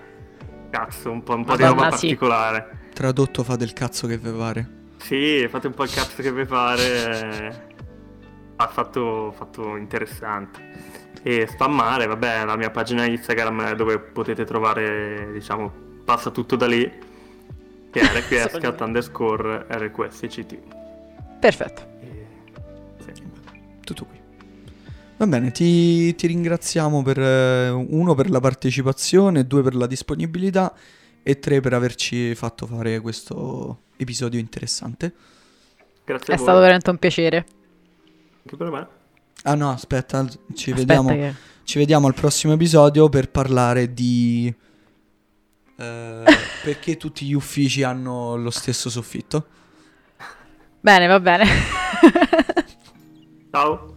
[0.70, 1.90] cazzo, un po', un po di roba sì.
[1.90, 2.88] particolare.
[2.92, 4.68] Tradotto fa del cazzo che ve pare.
[4.98, 7.72] Sì, fate un po' il cazzo che vi pare.
[8.56, 11.02] Ha fatto, fatto interessante.
[11.22, 15.72] E spammare, vabbè, la mia pagina Instagram dove potete trovare, diciamo,
[16.04, 16.90] passa tutto da lì.
[17.90, 18.04] Che è
[18.46, 20.58] rqscat underscore rqsct.
[21.38, 21.86] Perfetto.
[22.00, 22.26] E...
[22.98, 23.12] Sì.
[23.84, 24.23] Tutto qui.
[25.16, 30.74] Va bene, ti, ti ringraziamo per eh, uno per la partecipazione, due per la disponibilità
[31.22, 35.14] e tre per averci fatto fare questo episodio interessante.
[36.04, 37.46] Grazie È stato veramente un piacere.
[38.42, 38.88] Anche per me.
[39.44, 41.34] Ah no, aspetta, ci, aspetta vediamo, che...
[41.62, 44.52] ci vediamo al prossimo episodio per parlare di...
[45.76, 46.24] Eh,
[46.62, 49.46] perché tutti gli uffici hanno lo stesso soffitto.
[50.80, 51.46] Bene, va bene.
[53.50, 53.93] Ciao.